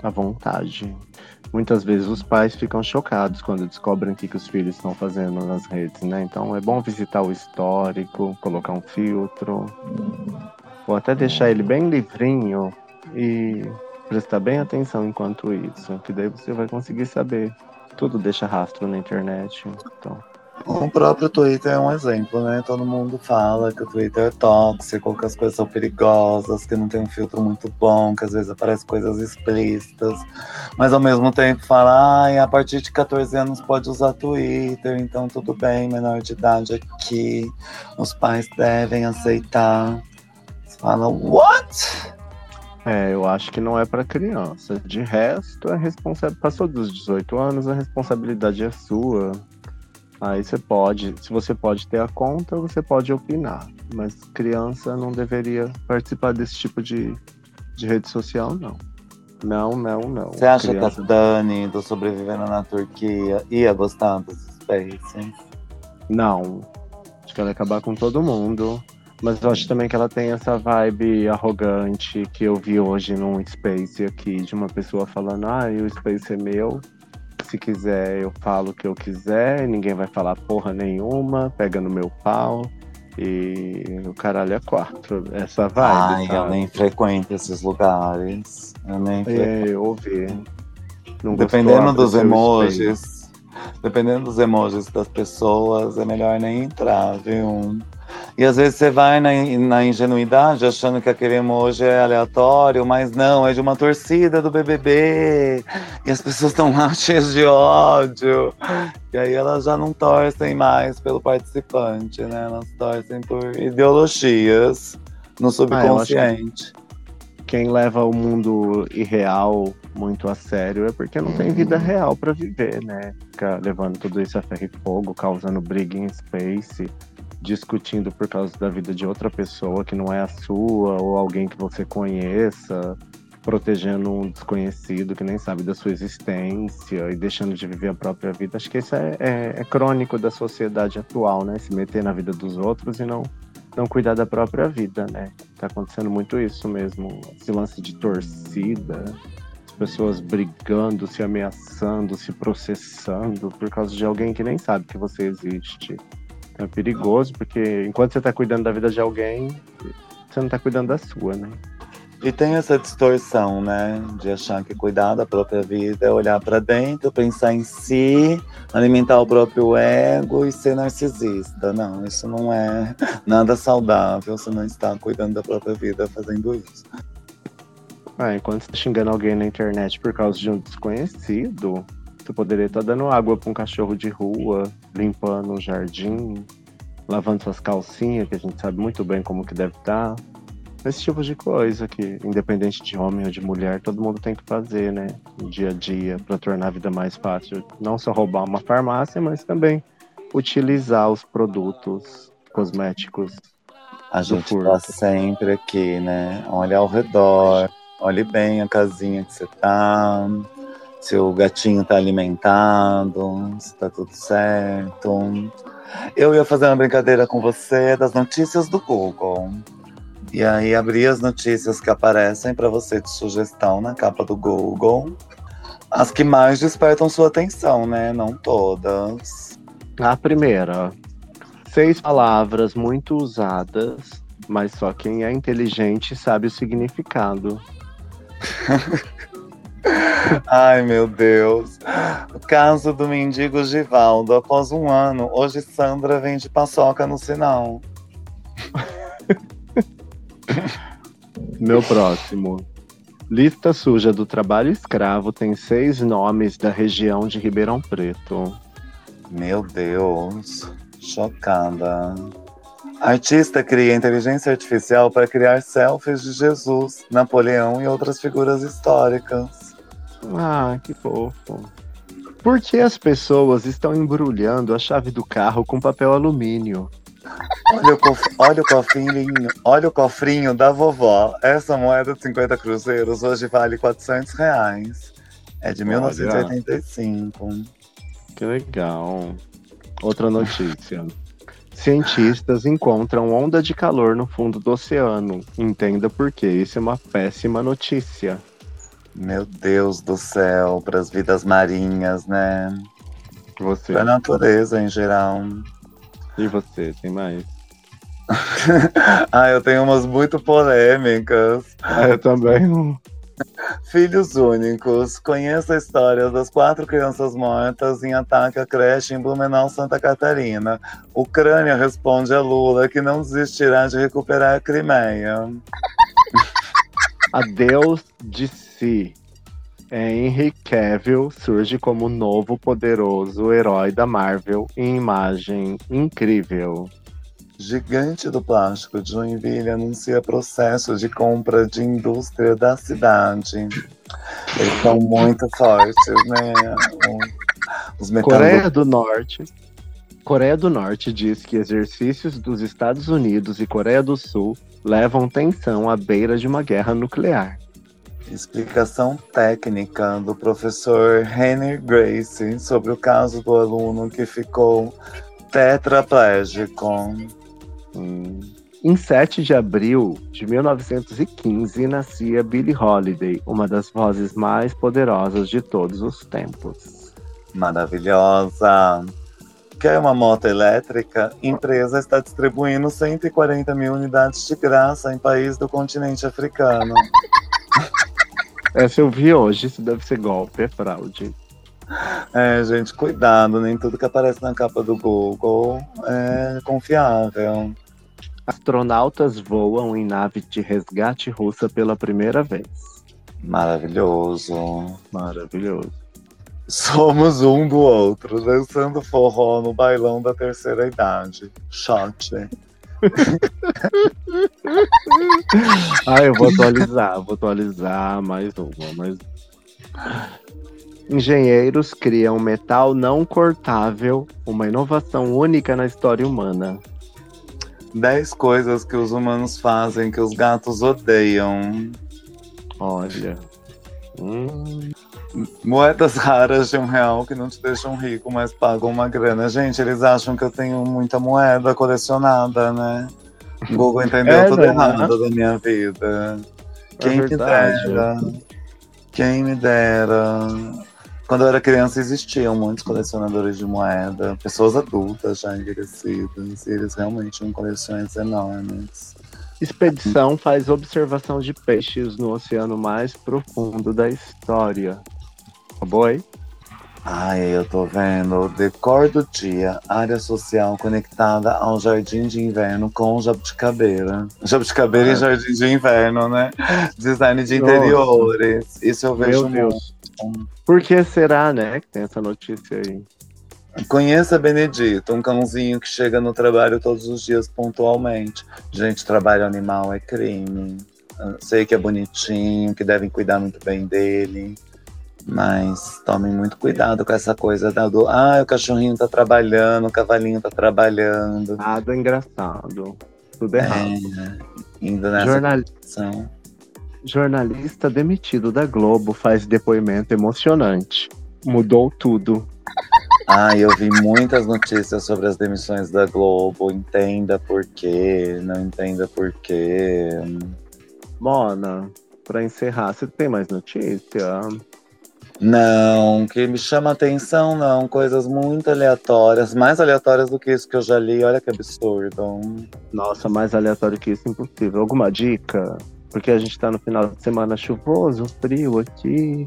[0.02, 0.96] à vontade.
[1.52, 5.44] Muitas vezes os pais ficam chocados quando descobrem o que, que os filhos estão fazendo
[5.44, 6.22] nas redes, né?
[6.22, 9.66] Então é bom visitar o histórico, colocar um filtro,
[10.86, 12.72] ou até deixar ele bem livrinho
[13.14, 13.62] e
[14.08, 17.54] prestar bem atenção enquanto isso, que daí você vai conseguir saber.
[17.96, 19.64] Tudo deixa rastro na internet.
[19.98, 20.18] Então,
[20.66, 22.62] O próprio Twitter é um exemplo, né?
[22.66, 26.88] Todo mundo fala que o Twitter é tóxico, que as coisas são perigosas, que não
[26.88, 30.20] tem um filtro muito bom, que às vezes aparecem coisas explícitas.
[30.76, 35.28] Mas ao mesmo tempo fala, ai, a partir de 14 anos pode usar Twitter, então
[35.28, 37.50] tudo bem, menor de idade aqui.
[37.96, 40.02] Os pais devem aceitar.
[40.66, 42.14] Você fala, what?
[42.84, 44.80] É, eu acho que não é para criança.
[44.84, 46.30] De resto, a responsa...
[46.30, 49.32] passou dos 18 anos, a responsabilidade é sua.
[50.20, 53.66] Aí você pode, se você pode ter a conta, você pode opinar.
[53.94, 57.16] Mas criança não deveria participar desse tipo de,
[57.76, 58.76] de rede social, não.
[59.42, 60.30] Não, não, não.
[60.32, 60.96] Você acha criança...
[60.96, 65.32] que a Dani, do Sobrevivendo na Turquia, ia gostar dos Space?
[66.10, 66.60] Não.
[67.24, 68.82] Acho que ela ia acabar com todo mundo.
[69.22, 73.44] Mas eu acho também que ela tem essa vibe arrogante que eu vi hoje num
[73.46, 76.80] Space aqui, de uma pessoa falando, ah, o Space é meu
[77.46, 81.90] se quiser eu falo o que eu quiser, ninguém vai falar porra nenhuma, pega no
[81.90, 82.62] meu pau.
[83.18, 85.24] E o caralho é quatro.
[85.32, 86.30] Essa vibe.
[86.30, 88.72] Ai, eu nem frequento esses lugares.
[88.86, 89.68] Eu nem frequento.
[89.68, 90.26] É, eu ouvi.
[91.22, 93.30] Não dependendo dos emojis.
[93.82, 97.78] Dependendo dos emojis das pessoas, é melhor nem entrar, viu?
[98.36, 103.12] E às vezes você vai na, na ingenuidade achando que aquele emoji é aleatório, mas
[103.12, 105.64] não, é de uma torcida do BBB.
[106.06, 108.54] E as pessoas estão lá cheias de ódio.
[109.12, 112.44] E aí elas já não torcem mais pelo participante, né?
[112.44, 114.98] Elas torcem por ideologias
[115.38, 116.72] no subconsciente.
[116.76, 116.80] Ah,
[117.46, 122.32] quem leva o mundo irreal muito a sério é porque não tem vida real para
[122.32, 123.12] viver, né?
[123.32, 126.88] Ficar levando tudo isso a ferro e fogo, causando briga em space
[127.40, 131.48] discutindo por causa da vida de outra pessoa que não é a sua, ou alguém
[131.48, 132.96] que você conheça,
[133.42, 138.32] protegendo um desconhecido que nem sabe da sua existência e deixando de viver a própria
[138.32, 138.56] vida.
[138.56, 141.58] Acho que isso é, é, é crônico da sociedade atual, né?
[141.58, 143.22] Se meter na vida dos outros e não,
[143.76, 145.32] não cuidar da própria vida, né?
[145.56, 147.20] Tá acontecendo muito isso mesmo.
[147.40, 149.04] Esse lance de torcida,
[149.66, 154.98] as pessoas brigando, se ameaçando, se processando por causa de alguém que nem sabe que
[154.98, 155.96] você existe.
[156.60, 159.48] É perigoso, porque enquanto você tá cuidando da vida de alguém,
[160.28, 161.48] você não tá cuidando da sua, né?
[162.22, 164.02] E tem essa distorção, né?
[164.20, 168.38] De achar que cuidar da própria vida é olhar para dentro, pensar em si,
[168.74, 171.72] alimentar o próprio ego e ser narcisista.
[171.72, 172.94] Não, isso não é
[173.24, 174.36] nada saudável.
[174.36, 176.84] Você não está cuidando da própria vida fazendo isso.
[178.18, 181.82] Ah, enquanto você tá xingando alguém na internet por causa de um desconhecido,
[182.22, 186.44] você poderia estar dando água para um cachorro de rua, limpando um jardim,
[187.08, 190.16] lavando suas calcinhas, que a gente sabe muito bem como que deve estar.
[190.84, 194.42] Esse tipo de coisa que, independente de homem ou de mulher, todo mundo tem que
[194.46, 195.08] fazer, né?
[195.40, 197.62] No dia a dia, para tornar a vida mais fácil.
[197.78, 199.82] Não só roubar uma farmácia, mas também
[200.32, 203.36] utilizar os produtos cosméticos.
[204.10, 206.44] A gente está sempre aqui, né?
[206.48, 207.68] Olha ao redor,
[208.00, 210.26] olhe bem a casinha que você tá
[211.00, 215.50] se o gatinho tá alimentado, se tá tudo certo.
[216.14, 219.50] Eu ia fazer uma brincadeira com você das notícias do Google.
[220.32, 225.16] E aí abri as notícias que aparecem para você de sugestão na capa do Google.
[225.90, 228.12] As que mais despertam sua atenção, né?
[228.12, 229.58] Não todas.
[229.98, 230.92] A primeira.
[231.72, 237.60] Seis palavras muito usadas, mas só quem é inteligente sabe o significado.
[240.46, 241.78] Ai, meu Deus.
[242.34, 244.34] O caso do mendigo Givaldo.
[244.34, 247.80] Após um ano, hoje Sandra vende paçoca no sinal.
[251.58, 252.64] Meu próximo.
[253.30, 258.56] Lista suja do trabalho escravo tem seis nomes da região de Ribeirão Preto.
[259.30, 260.70] Meu Deus.
[260.98, 262.14] Chocada.
[263.00, 269.69] Artista cria inteligência artificial para criar selfies de Jesus, Napoleão e outras figuras históricas.
[270.36, 271.64] Ah, que fofo.
[272.42, 276.90] Por que as pessoas estão embrulhando a chave do carro com papel alumínio?
[277.72, 278.22] Olha o, cof...
[278.38, 281.34] olha o cofrinho, olha o cofrinho da vovó.
[281.42, 285.12] Essa moeda de 50 cruzeiros hoje vale 400 reais.
[285.60, 287.50] É de 1985.
[288.34, 289.34] Que legal.
[290.02, 291.06] Outra notícia.
[291.74, 295.40] Cientistas encontram onda de calor no fundo do oceano.
[295.58, 296.46] Entenda por quê.
[296.46, 298.38] Isso é uma péssima notícia.
[299.14, 302.72] Meu Deus do céu, para as vidas marinhas, né?
[303.58, 303.92] Você.
[303.92, 305.42] Para a natureza em geral.
[306.38, 307.44] E você, tem mais?
[309.32, 311.76] ah, eu tenho umas muito polêmicas.
[311.82, 312.98] Ah, eu também.
[313.90, 315.18] Filhos únicos.
[315.18, 320.80] Conheça a história das quatro crianças mortas em ataque à creche em Blumenau, Santa Catarina.
[321.14, 325.50] Ucrânia responde a Lula que não desistirá de recuperar a Crimeia.
[327.32, 328.48] Adeus de
[328.80, 329.12] si.
[329.92, 336.88] Henry Cavill surge como novo poderoso herói da Marvel em imagem incrível.
[337.58, 343.68] Gigante do plástico Joinville anuncia processo de compra de indústria da cidade.
[344.56, 346.52] Eles estão muito fortes, né?
[347.98, 349.44] Os Coreia do Norte.
[350.24, 355.90] Coreia do Norte diz que exercícios dos Estados Unidos e Coreia do Sul levam tensão
[355.90, 357.58] à beira de uma guerra nuclear.
[358.30, 364.94] Explicação técnica do professor Henry Grace sobre o caso do aluno que ficou
[365.50, 367.16] tetraplégico.
[367.94, 368.40] Hum.
[368.82, 375.60] Em 7 de abril de 1915, nascia Billie Holiday, uma das vozes mais poderosas de
[375.60, 377.12] todos os tempos.
[377.52, 379.04] Maravilhosa!
[379.78, 381.32] Quer uma moto elétrica?
[381.42, 386.94] Empresa está distribuindo 140 mil unidades de graça em país do continente africano.
[388.74, 391.34] Essa eu vi hoje, isso deve ser golpe, é fraude.
[392.32, 397.74] É, gente, cuidado, nem tudo que aparece na capa do Google é confiável.
[398.46, 402.66] Astronautas voam em nave de resgate russa pela primeira vez.
[403.42, 404.54] Maravilhoso.
[405.10, 405.90] Maravilhoso.
[406.68, 411.50] Somos um do outro, dançando forró no bailão da terceira idade.
[411.68, 412.48] Shot.
[416.06, 419.18] ah, eu vou atualizar, vou atualizar mais uma, mais
[421.10, 426.78] Engenheiros criam metal não cortável, uma inovação única na história humana.
[427.92, 431.90] 10 coisas que os humanos fazem que os gatos odeiam.
[432.78, 433.36] Olha.
[434.20, 434.90] Hum.
[435.64, 439.48] Moedas raras de um real que não te deixam rico, mas pagam uma grana.
[439.48, 443.08] Gente, eles acham que eu tenho muita moeda colecionada, né?
[443.70, 444.68] O Google entendeu é, tudo né?
[444.68, 446.40] errado da minha vida.
[446.92, 448.20] É Quem me dera.
[449.12, 450.48] Quem me dera.
[451.28, 456.94] Quando eu era criança existiam muitos colecionadores de moeda, pessoas adultas já envelhecidas, e eles
[456.94, 459.14] realmente tinham coleções enormes.
[459.60, 464.98] Expedição faz observação de peixes no oceano mais profundo da história.
[465.80, 466.22] Acabou aí?
[467.02, 468.50] Ai, eu tô vendo.
[468.50, 474.28] Decor do dia, área social conectada ao jardim de inverno com jabuticabeira.
[474.42, 475.12] Jabuticabeira ah.
[475.14, 476.50] e jardim de inverno, né?
[476.98, 478.82] Design de interiores.
[478.82, 479.94] Isso eu vejo Meu Deus.
[480.66, 483.02] Por que será, né, que tem essa notícia aí?
[483.88, 488.44] Conheça Benedito, um cãozinho que chega no trabalho todos os dias pontualmente.
[488.70, 490.76] Gente, trabalho animal é crime.
[491.40, 494.54] sei que é bonitinho, que devem cuidar muito bem dele.
[495.26, 498.08] Mas tomem muito cuidado com essa coisa da do.
[498.08, 501.56] Ah, o cachorrinho tá trabalhando, o cavalinho tá trabalhando.
[501.56, 502.96] Nada engraçado.
[503.38, 503.90] Tudo errado.
[504.18, 504.38] É,
[504.80, 505.62] indo nessa Jornal...
[505.62, 506.30] Posição.
[507.04, 511.08] Jornalista demitido da Globo faz depoimento emocionante.
[511.44, 512.46] Mudou tudo.
[513.26, 516.70] Ah, eu vi muitas notícias sobre as demissões da Globo.
[516.70, 520.10] Entenda por quê, não entenda por quê.
[521.18, 521.90] Mona,
[522.24, 524.40] para encerrar, você tem mais notícia?
[525.40, 527.88] Não, que me chama atenção, não.
[527.88, 531.24] Coisas muito aleatórias, mais aleatórias do que isso que eu já li.
[531.24, 532.40] Olha que absurdo.
[532.92, 534.80] Nossa, mais aleatório que isso, impossível.
[534.80, 535.78] Alguma dica?
[536.10, 539.46] Porque a gente tá no final de semana chuvoso, frio aqui,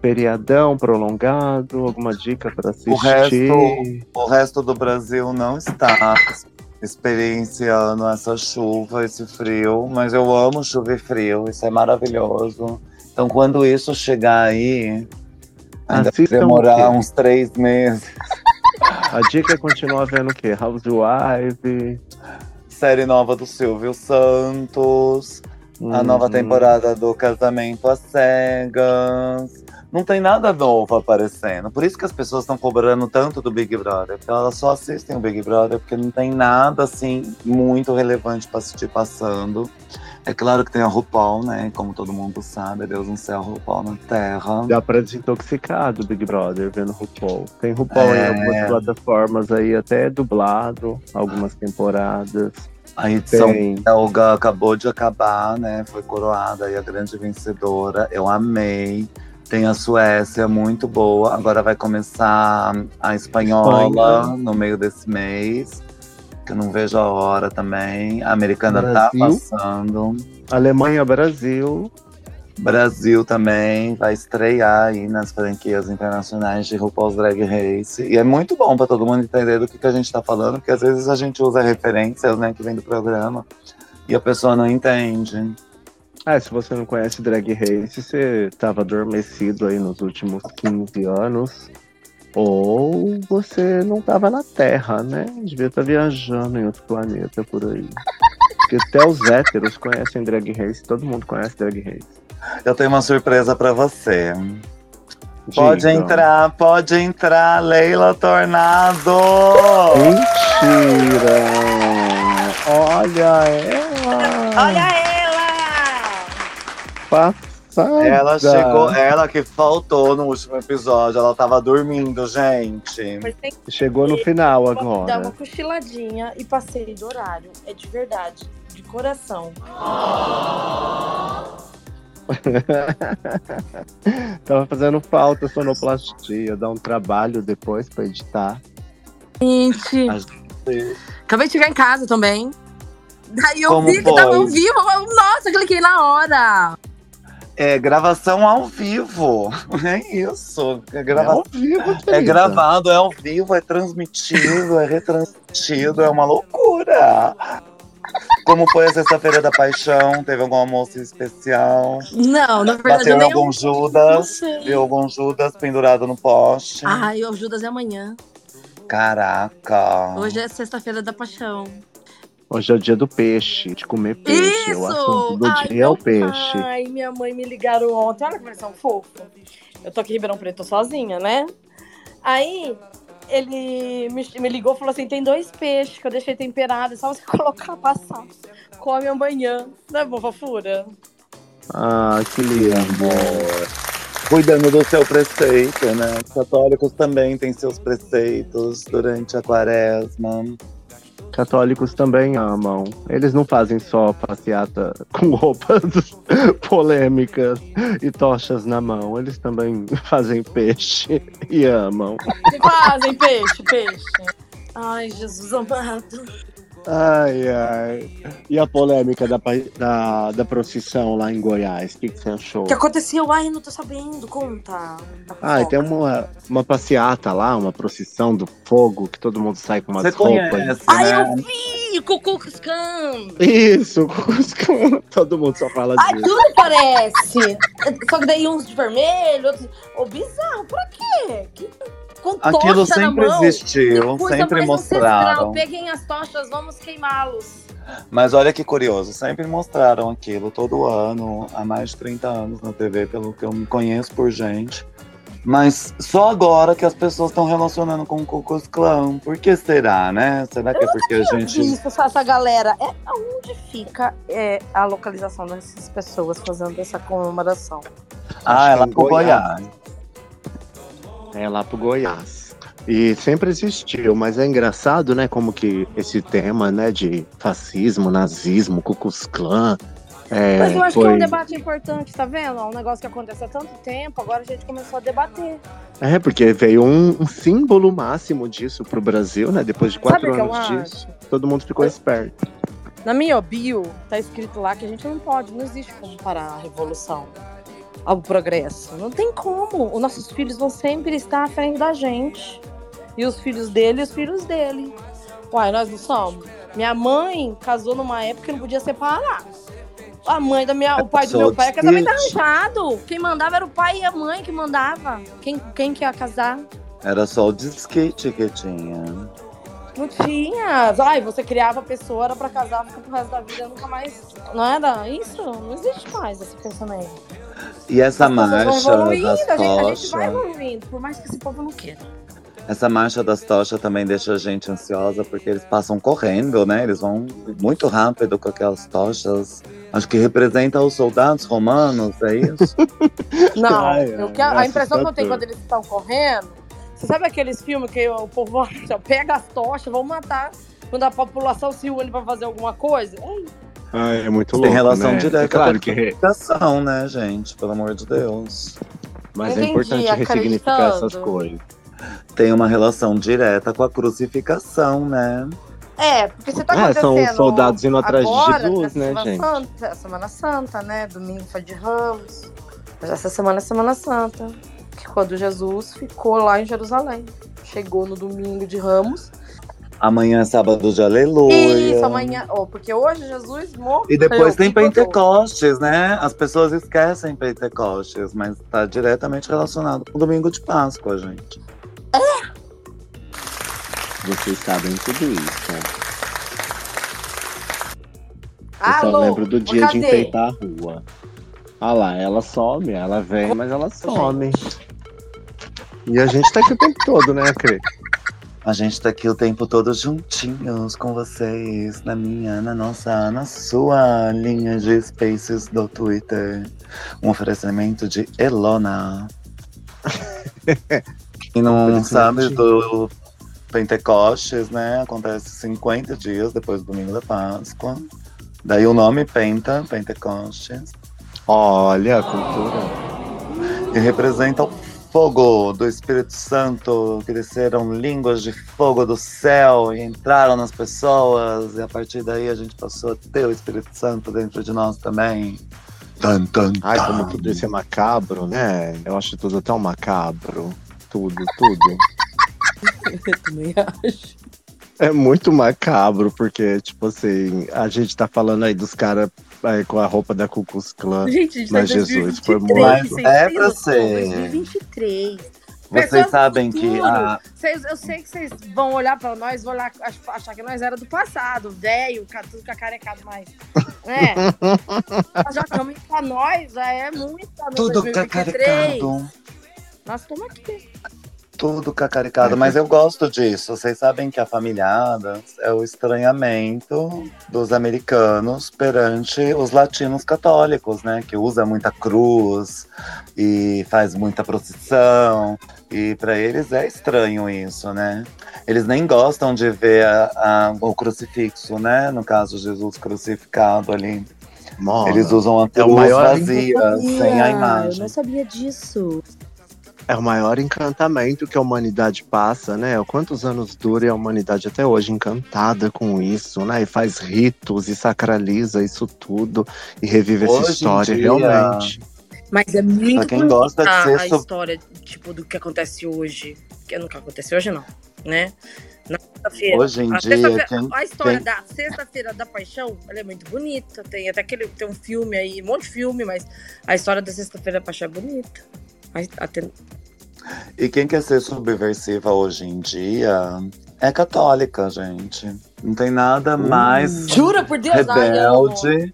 [0.00, 2.90] feriadão prolongado, alguma dica para assistir?
[2.90, 6.14] O resto, o resto do Brasil não está
[6.80, 12.80] experienciando essa chuva, esse frio, mas eu amo chuva e frio, isso é maravilhoso.
[13.18, 15.04] Então, quando isso chegar aí,
[15.88, 18.08] ainda vai demorar uns três meses.
[18.80, 20.56] A dica é continuar vendo o quê?
[20.56, 22.00] Housewife.
[22.68, 25.42] Série nova do Silvio Santos.
[25.90, 26.30] A nova uhum.
[26.30, 29.64] temporada do Casamento às Cegas.
[29.90, 31.72] Não tem nada novo aparecendo.
[31.72, 34.18] Por isso que as pessoas estão cobrando tanto do Big Brother.
[34.18, 38.58] Porque elas só assistem o Big Brother porque não tem nada assim muito relevante para
[38.58, 39.68] assistir passando.
[40.28, 41.72] É claro que tem a RuPaul, né?
[41.74, 44.66] Como todo mundo sabe, Deus no céu, RuPaul na terra.
[44.68, 47.46] Dá pra desintoxicar do Big Brother vendo RuPaul.
[47.58, 48.26] Tem RuPaul é...
[48.26, 52.52] em algumas plataformas aí, até dublado, algumas temporadas.
[52.94, 55.82] A edição belga acabou de acabar, né?
[55.86, 58.06] Foi coroada aí a grande vencedora.
[58.12, 59.08] Eu amei.
[59.48, 61.34] Tem a Suécia, muito boa.
[61.34, 64.36] Agora vai começar a espanhola Espanha.
[64.36, 65.82] no meio desse mês.
[66.48, 68.22] Que eu não vejo a hora também.
[68.22, 69.20] A americana tá Brasil.
[69.20, 70.16] tá passando.
[70.50, 71.92] Alemanha, Brasil.
[72.58, 78.02] Brasil também vai estrear aí nas franquias internacionais de RuPaul's Drag Race.
[78.02, 80.54] E é muito bom para todo mundo entender do que, que a gente está falando,
[80.54, 83.44] porque às vezes a gente usa referências, né, que vem do programa,
[84.08, 85.54] e a pessoa não entende.
[86.24, 91.70] Ah, se você não conhece Drag Race, você estava adormecido aí nos últimos 15 anos.
[92.34, 95.26] Ou você não estava na Terra, né?
[95.42, 97.88] Devia estar tá viajando em outro planeta por aí.
[98.58, 102.08] Porque até os héteros conhecem Drag Race, todo mundo conhece Drag Race.
[102.64, 104.32] Eu tenho uma surpresa para você.
[105.54, 105.92] Pode Diga.
[105.92, 109.16] entrar, pode entrar, Leila Tornado!
[109.96, 111.38] Mentira!
[112.66, 114.66] Olha ela!
[114.66, 114.88] Olha
[117.10, 117.47] ela!
[117.78, 118.08] Passada.
[118.08, 123.20] Ela chegou, ela que faltou no último episódio, ela tava dormindo, gente.
[123.68, 125.06] Chegou no final agora.
[125.06, 127.52] Dá uma cochiladinha e passei do horário.
[127.66, 129.52] É de verdade, de coração.
[134.44, 138.60] Tava fazendo falta sonoplastia, dá um trabalho depois pra editar.
[139.40, 140.06] Gente,
[141.22, 142.50] acabei de chegar em casa também.
[143.28, 144.74] Daí eu Como vi que tava ao vivo.
[145.14, 146.76] Nossa, cliquei na hora.
[147.60, 149.50] É gravação ao vivo.
[149.84, 150.80] É isso.
[150.92, 151.30] É, grava...
[151.30, 151.98] é ao vivo.
[152.06, 157.34] É gravado, é ao vivo, é transmitido, é retransmitido, é uma loucura.
[158.44, 160.22] Como foi a sexta-feira da paixão?
[160.22, 161.98] Teve algum almoço especial?
[162.12, 163.10] Não, na verdade.
[163.10, 164.40] Bateu algum Judas?
[164.64, 166.86] Viu algum Judas pendurado no poste?
[166.86, 168.16] Ai, o Judas é amanhã.
[168.88, 170.14] Caraca.
[170.16, 171.64] Hoje é sexta-feira da paixão.
[172.50, 174.70] Hoje é o dia do peixe, de comer peixe.
[174.70, 174.80] Isso!
[174.80, 176.58] O assunto do Ai, dia é o peixe.
[176.58, 178.24] Ai, minha mãe me ligaram ontem.
[178.24, 179.22] Olha que eles são fofos.
[179.84, 181.46] Eu tô aqui em Ribeirão Preto sozinha, né?
[182.22, 182.74] Aí
[183.28, 186.96] ele me, me ligou e falou assim: tem dois peixes que eu deixei temperado, é
[186.96, 188.24] só você colocar, passar.
[188.78, 189.66] Come amanhã.
[189.90, 190.86] Não é bom, fofura?
[191.74, 193.08] Ah, que lindo.
[194.30, 196.18] Cuidando do seu preceito, né?
[196.24, 200.44] Os católicos também têm seus preceitos durante a quaresma.
[201.32, 202.84] Católicos também amam.
[203.08, 205.82] Eles não fazem só passeata com roupas
[206.68, 207.60] polêmicas
[208.02, 209.18] e tochas na mão.
[209.18, 212.16] Eles também fazem peixe e amam.
[212.62, 214.04] Fazem peixe, peixe.
[214.74, 216.47] Ai, Jesus amado.
[216.90, 218.10] Ai, ai.
[218.48, 219.38] E a polêmica da,
[219.76, 221.94] da, da procissão lá em Goiás?
[221.94, 222.62] O que, que você achou?
[222.64, 223.30] O que aconteceu?
[223.30, 224.26] Ai, não tô sabendo.
[224.26, 224.96] Conta.
[225.42, 229.92] Ah, tem uma, uma passeata lá, uma procissão do fogo, que todo mundo sai com
[229.92, 230.50] umas Você roupas.
[230.50, 231.20] conhece, Ai, né?
[231.20, 231.78] eu vi!
[232.08, 233.28] Cucu Cuscam!
[233.38, 235.02] Isso, Cuscam.
[235.10, 236.24] todo mundo só fala Ai, disso.
[236.26, 237.58] tudo parece!
[238.08, 239.68] Só que daí uns de vermelho, outros.
[239.96, 241.48] Ô, bizarro, pra quê?
[241.54, 241.68] Que...
[242.22, 243.44] Com Aquilo tocha na sempre mão.
[243.44, 245.24] existiu, Coisa sempre mais ancestral.
[245.26, 245.52] mostraram.
[245.52, 247.66] Peguem as tochas, vamos queimá-los.
[248.10, 252.72] Mas olha que curioso, sempre mostraram aquilo todo ano, há mais de 30 anos na
[252.72, 254.86] TV, pelo que eu me conheço por gente.
[255.44, 259.18] Mas só agora que as pessoas estão relacionando com o Klux Klan.
[259.18, 260.46] Por que será, né?
[260.52, 261.60] Será que é porque a gente.
[261.60, 262.76] Isso, essa galera.
[262.78, 267.80] É onde fica é, a localização dessas pessoas fazendo essa comemoração?
[268.44, 269.60] Ah, Acho ela pro Goiás.
[269.60, 269.70] Goiás.
[271.38, 272.56] É lá pro Goiás.
[272.86, 278.80] E sempre existiu, mas é engraçado, né, como que esse tema, né, de fascismo, nazismo,
[278.80, 279.76] Ku Klux Klan,
[280.30, 281.04] é, Mas eu acho foi...
[281.04, 282.58] que é um debate importante, tá vendo?
[282.58, 285.56] É um negócio que acontece há tanto tempo, agora a gente começou a debater.
[286.00, 290.38] É, porque veio um, um símbolo máximo disso pro Brasil, né, depois de quatro Sabe
[290.38, 292.46] eu anos disso, todo mundo ficou esperto.
[293.04, 296.42] Na minha bio, tá escrito lá que a gente não pode, não existe como parar
[296.42, 297.26] a revolução,
[298.04, 298.94] ao progresso.
[298.96, 299.94] Não tem como.
[299.94, 302.60] Os nossos filhos vão sempre estar à frente da gente.
[303.16, 304.94] E os filhos dele e os filhos dele.
[305.52, 306.46] Uai, nós não somos.
[306.74, 309.44] Minha mãe casou numa época que não podia separar.
[310.26, 312.98] A mãe da minha, o pai do meu pai é casamento arranjado.
[313.06, 315.20] Quem mandava era o pai e a mãe que mandava.
[315.40, 316.60] Quem, quem que ia casar?
[317.02, 319.30] Era só o disquete que tinha.
[319.98, 320.94] Não tinha.
[320.98, 324.22] Ai, você criava a pessoa, era pra casar, ficar pro resto da vida, nunca mais.
[324.54, 325.42] Não era isso?
[325.42, 327.10] Não existe mais esse pensamento.
[327.88, 330.44] E essa As marcha das a gente, a gente vai tochas.
[330.44, 331.98] evoluindo, por mais que esse povo não queira.
[332.68, 336.82] Essa marcha das tochas também deixa a gente ansiosa, porque eles passam correndo, né?
[336.84, 337.26] Eles vão
[337.62, 339.62] muito rápido com aquelas tochas.
[339.90, 342.76] Acho que representa os soldados romanos, é isso?
[343.56, 346.57] Não, Ai, eu ai, que- a impressão que eu tenho quando eles estão correndo.
[346.98, 348.66] Você sabe aqueles filmes que o povo
[349.06, 350.50] pega as tochas, vão matar
[350.90, 353.16] quando a população se une pra fazer alguma coisa?
[353.16, 353.44] É.
[353.92, 355.18] Ah, é muito Tem louco, relação né?
[355.18, 357.54] direta É claro com a educação, né, gente?
[357.56, 358.76] Pelo amor de Deus.
[359.34, 361.60] mas é Entendi, importante ressignificar essas coisas.
[362.34, 365.48] Tem uma relação direta com a crucificação, né?
[365.96, 368.98] É, porque você tá É, são acontecendo os soldados indo atrás de agora, Jesus, nessa
[368.98, 369.40] né, Semana gente?
[369.40, 371.06] Santa, Semana Santa, né?
[371.06, 372.52] Domingo foi de Ramos.
[373.00, 374.48] Mas essa semana é Semana Santa.
[374.98, 377.24] Que quando Jesus ficou lá em Jerusalém.
[377.64, 379.30] Chegou no domingo de Ramos.
[380.00, 381.94] Amanhã é sábado de aleluia.
[381.94, 382.46] Isso, amanhã.
[382.50, 384.06] Oh, porque hoje Jesus morreu.
[384.08, 386.18] E depois tem Pentecostes, né?
[386.20, 391.60] As pessoas esquecem Pentecostes, mas tá diretamente relacionado com o domingo de Páscoa, gente.
[394.24, 395.72] Vocês sabem tudo isso.
[395.72, 395.80] né?
[398.80, 401.02] Eu Alô, só lembro do dia de enfeitar a rua.
[401.80, 404.50] Ah lá, ela some, ela vem, mas ela some.
[406.10, 407.78] E a gente tá aqui o tempo todo, né, Cri?
[408.64, 413.44] A gente tá aqui o tempo todo juntinhos com vocês, na minha, na nossa, na
[413.44, 416.66] sua linha de spaces do Twitter.
[417.22, 419.28] Um oferecimento de Elona.
[421.52, 423.10] Quem não sabe do
[423.70, 425.02] Pentecostes, né?
[425.02, 427.96] Acontece 50 dias depois do domingo da Páscoa.
[428.64, 430.92] Daí o nome Penta, Pentecostes.
[431.46, 433.08] Olha a cultura.
[433.94, 440.02] E representa o fogo do Espírito Santo, que desceram línguas de fogo do céu e
[440.02, 444.30] entraram nas pessoas, e a partir daí a gente passou a ter o Espírito Santo
[444.30, 445.58] dentro de nós também.
[446.20, 447.06] Tan, tan, Ai, tan.
[447.06, 449.00] como tudo isso é macabro, né?
[449.04, 450.72] Eu acho tudo tão macabro.
[451.10, 451.96] Tudo, tudo.
[453.06, 454.36] Eu também acho.
[454.98, 459.30] É muito macabro, porque, tipo assim, a gente tá falando aí dos caras
[459.86, 461.30] com a roupa da Ku Klux Klan.
[461.30, 464.28] Gente, gente Mas tá em Jesus foi 2023, vocês É pra ser.
[464.28, 465.36] 2023.
[465.90, 469.72] Vocês Pessoas sabem que a, Vocês- eu sei que vocês vão olhar pra nós, vão
[469.72, 473.48] olhar, ach- achar que nós era do passado, velho, tudo cacarecado mais.
[474.04, 474.34] É.
[475.42, 477.48] Nós já estamos pra nós, já é muito.
[477.74, 478.28] tudo 2023.
[478.28, 479.30] cacaricado.
[480.04, 480.90] Nós estamos aqui.
[481.58, 483.76] Tudo cacaricado, mas eu gosto disso.
[483.76, 491.20] Vocês sabem que a familhada é o estranhamento dos americanos perante os latinos católicos, né?
[491.26, 492.86] Que usa muita cruz
[493.36, 495.58] e faz muita procissão.
[495.90, 498.22] E para eles é estranho isso, né?
[498.64, 502.12] Eles nem gostam de ver a- a- o crucifixo, né?
[502.12, 504.24] No caso, Jesus crucificado ali.
[504.78, 508.06] Mano, Eles usam a é o maior- vazia, sem a imagem.
[508.08, 509.20] sabia disso.
[510.08, 512.94] É o maior encantamento que a humanidade passa, né?
[513.06, 516.82] Quantos anos dura a humanidade até hoje encantada com isso, né?
[516.82, 519.66] E faz ritos e sacraliza isso tudo
[520.02, 522.00] e revive Hoje essa história dia- realmente.
[522.50, 525.56] Mas é muito Pra quem gosta de a, ser a sob- história, tipo, do que
[525.58, 526.56] acontece hoje.
[526.88, 527.84] Que nunca aconteceu hoje, não.
[528.24, 528.50] Né?
[529.10, 529.76] Na sexta-feira.
[529.76, 533.50] Hoje em A dia, quem, A história quem- da Sexta-feira da Paixão, ela é muito
[533.50, 534.02] bonita.
[534.02, 536.46] Tem até aquele tem um filme aí, um monte de filme, mas
[536.86, 538.62] a história da Sexta-feira da Paixão é bonita.
[539.38, 539.68] Até-
[540.78, 543.58] E quem quer ser subversiva hoje em dia
[544.00, 545.54] é católica, gente.
[545.82, 549.12] Não tem nada mais Jura por Deus, ai, rebelde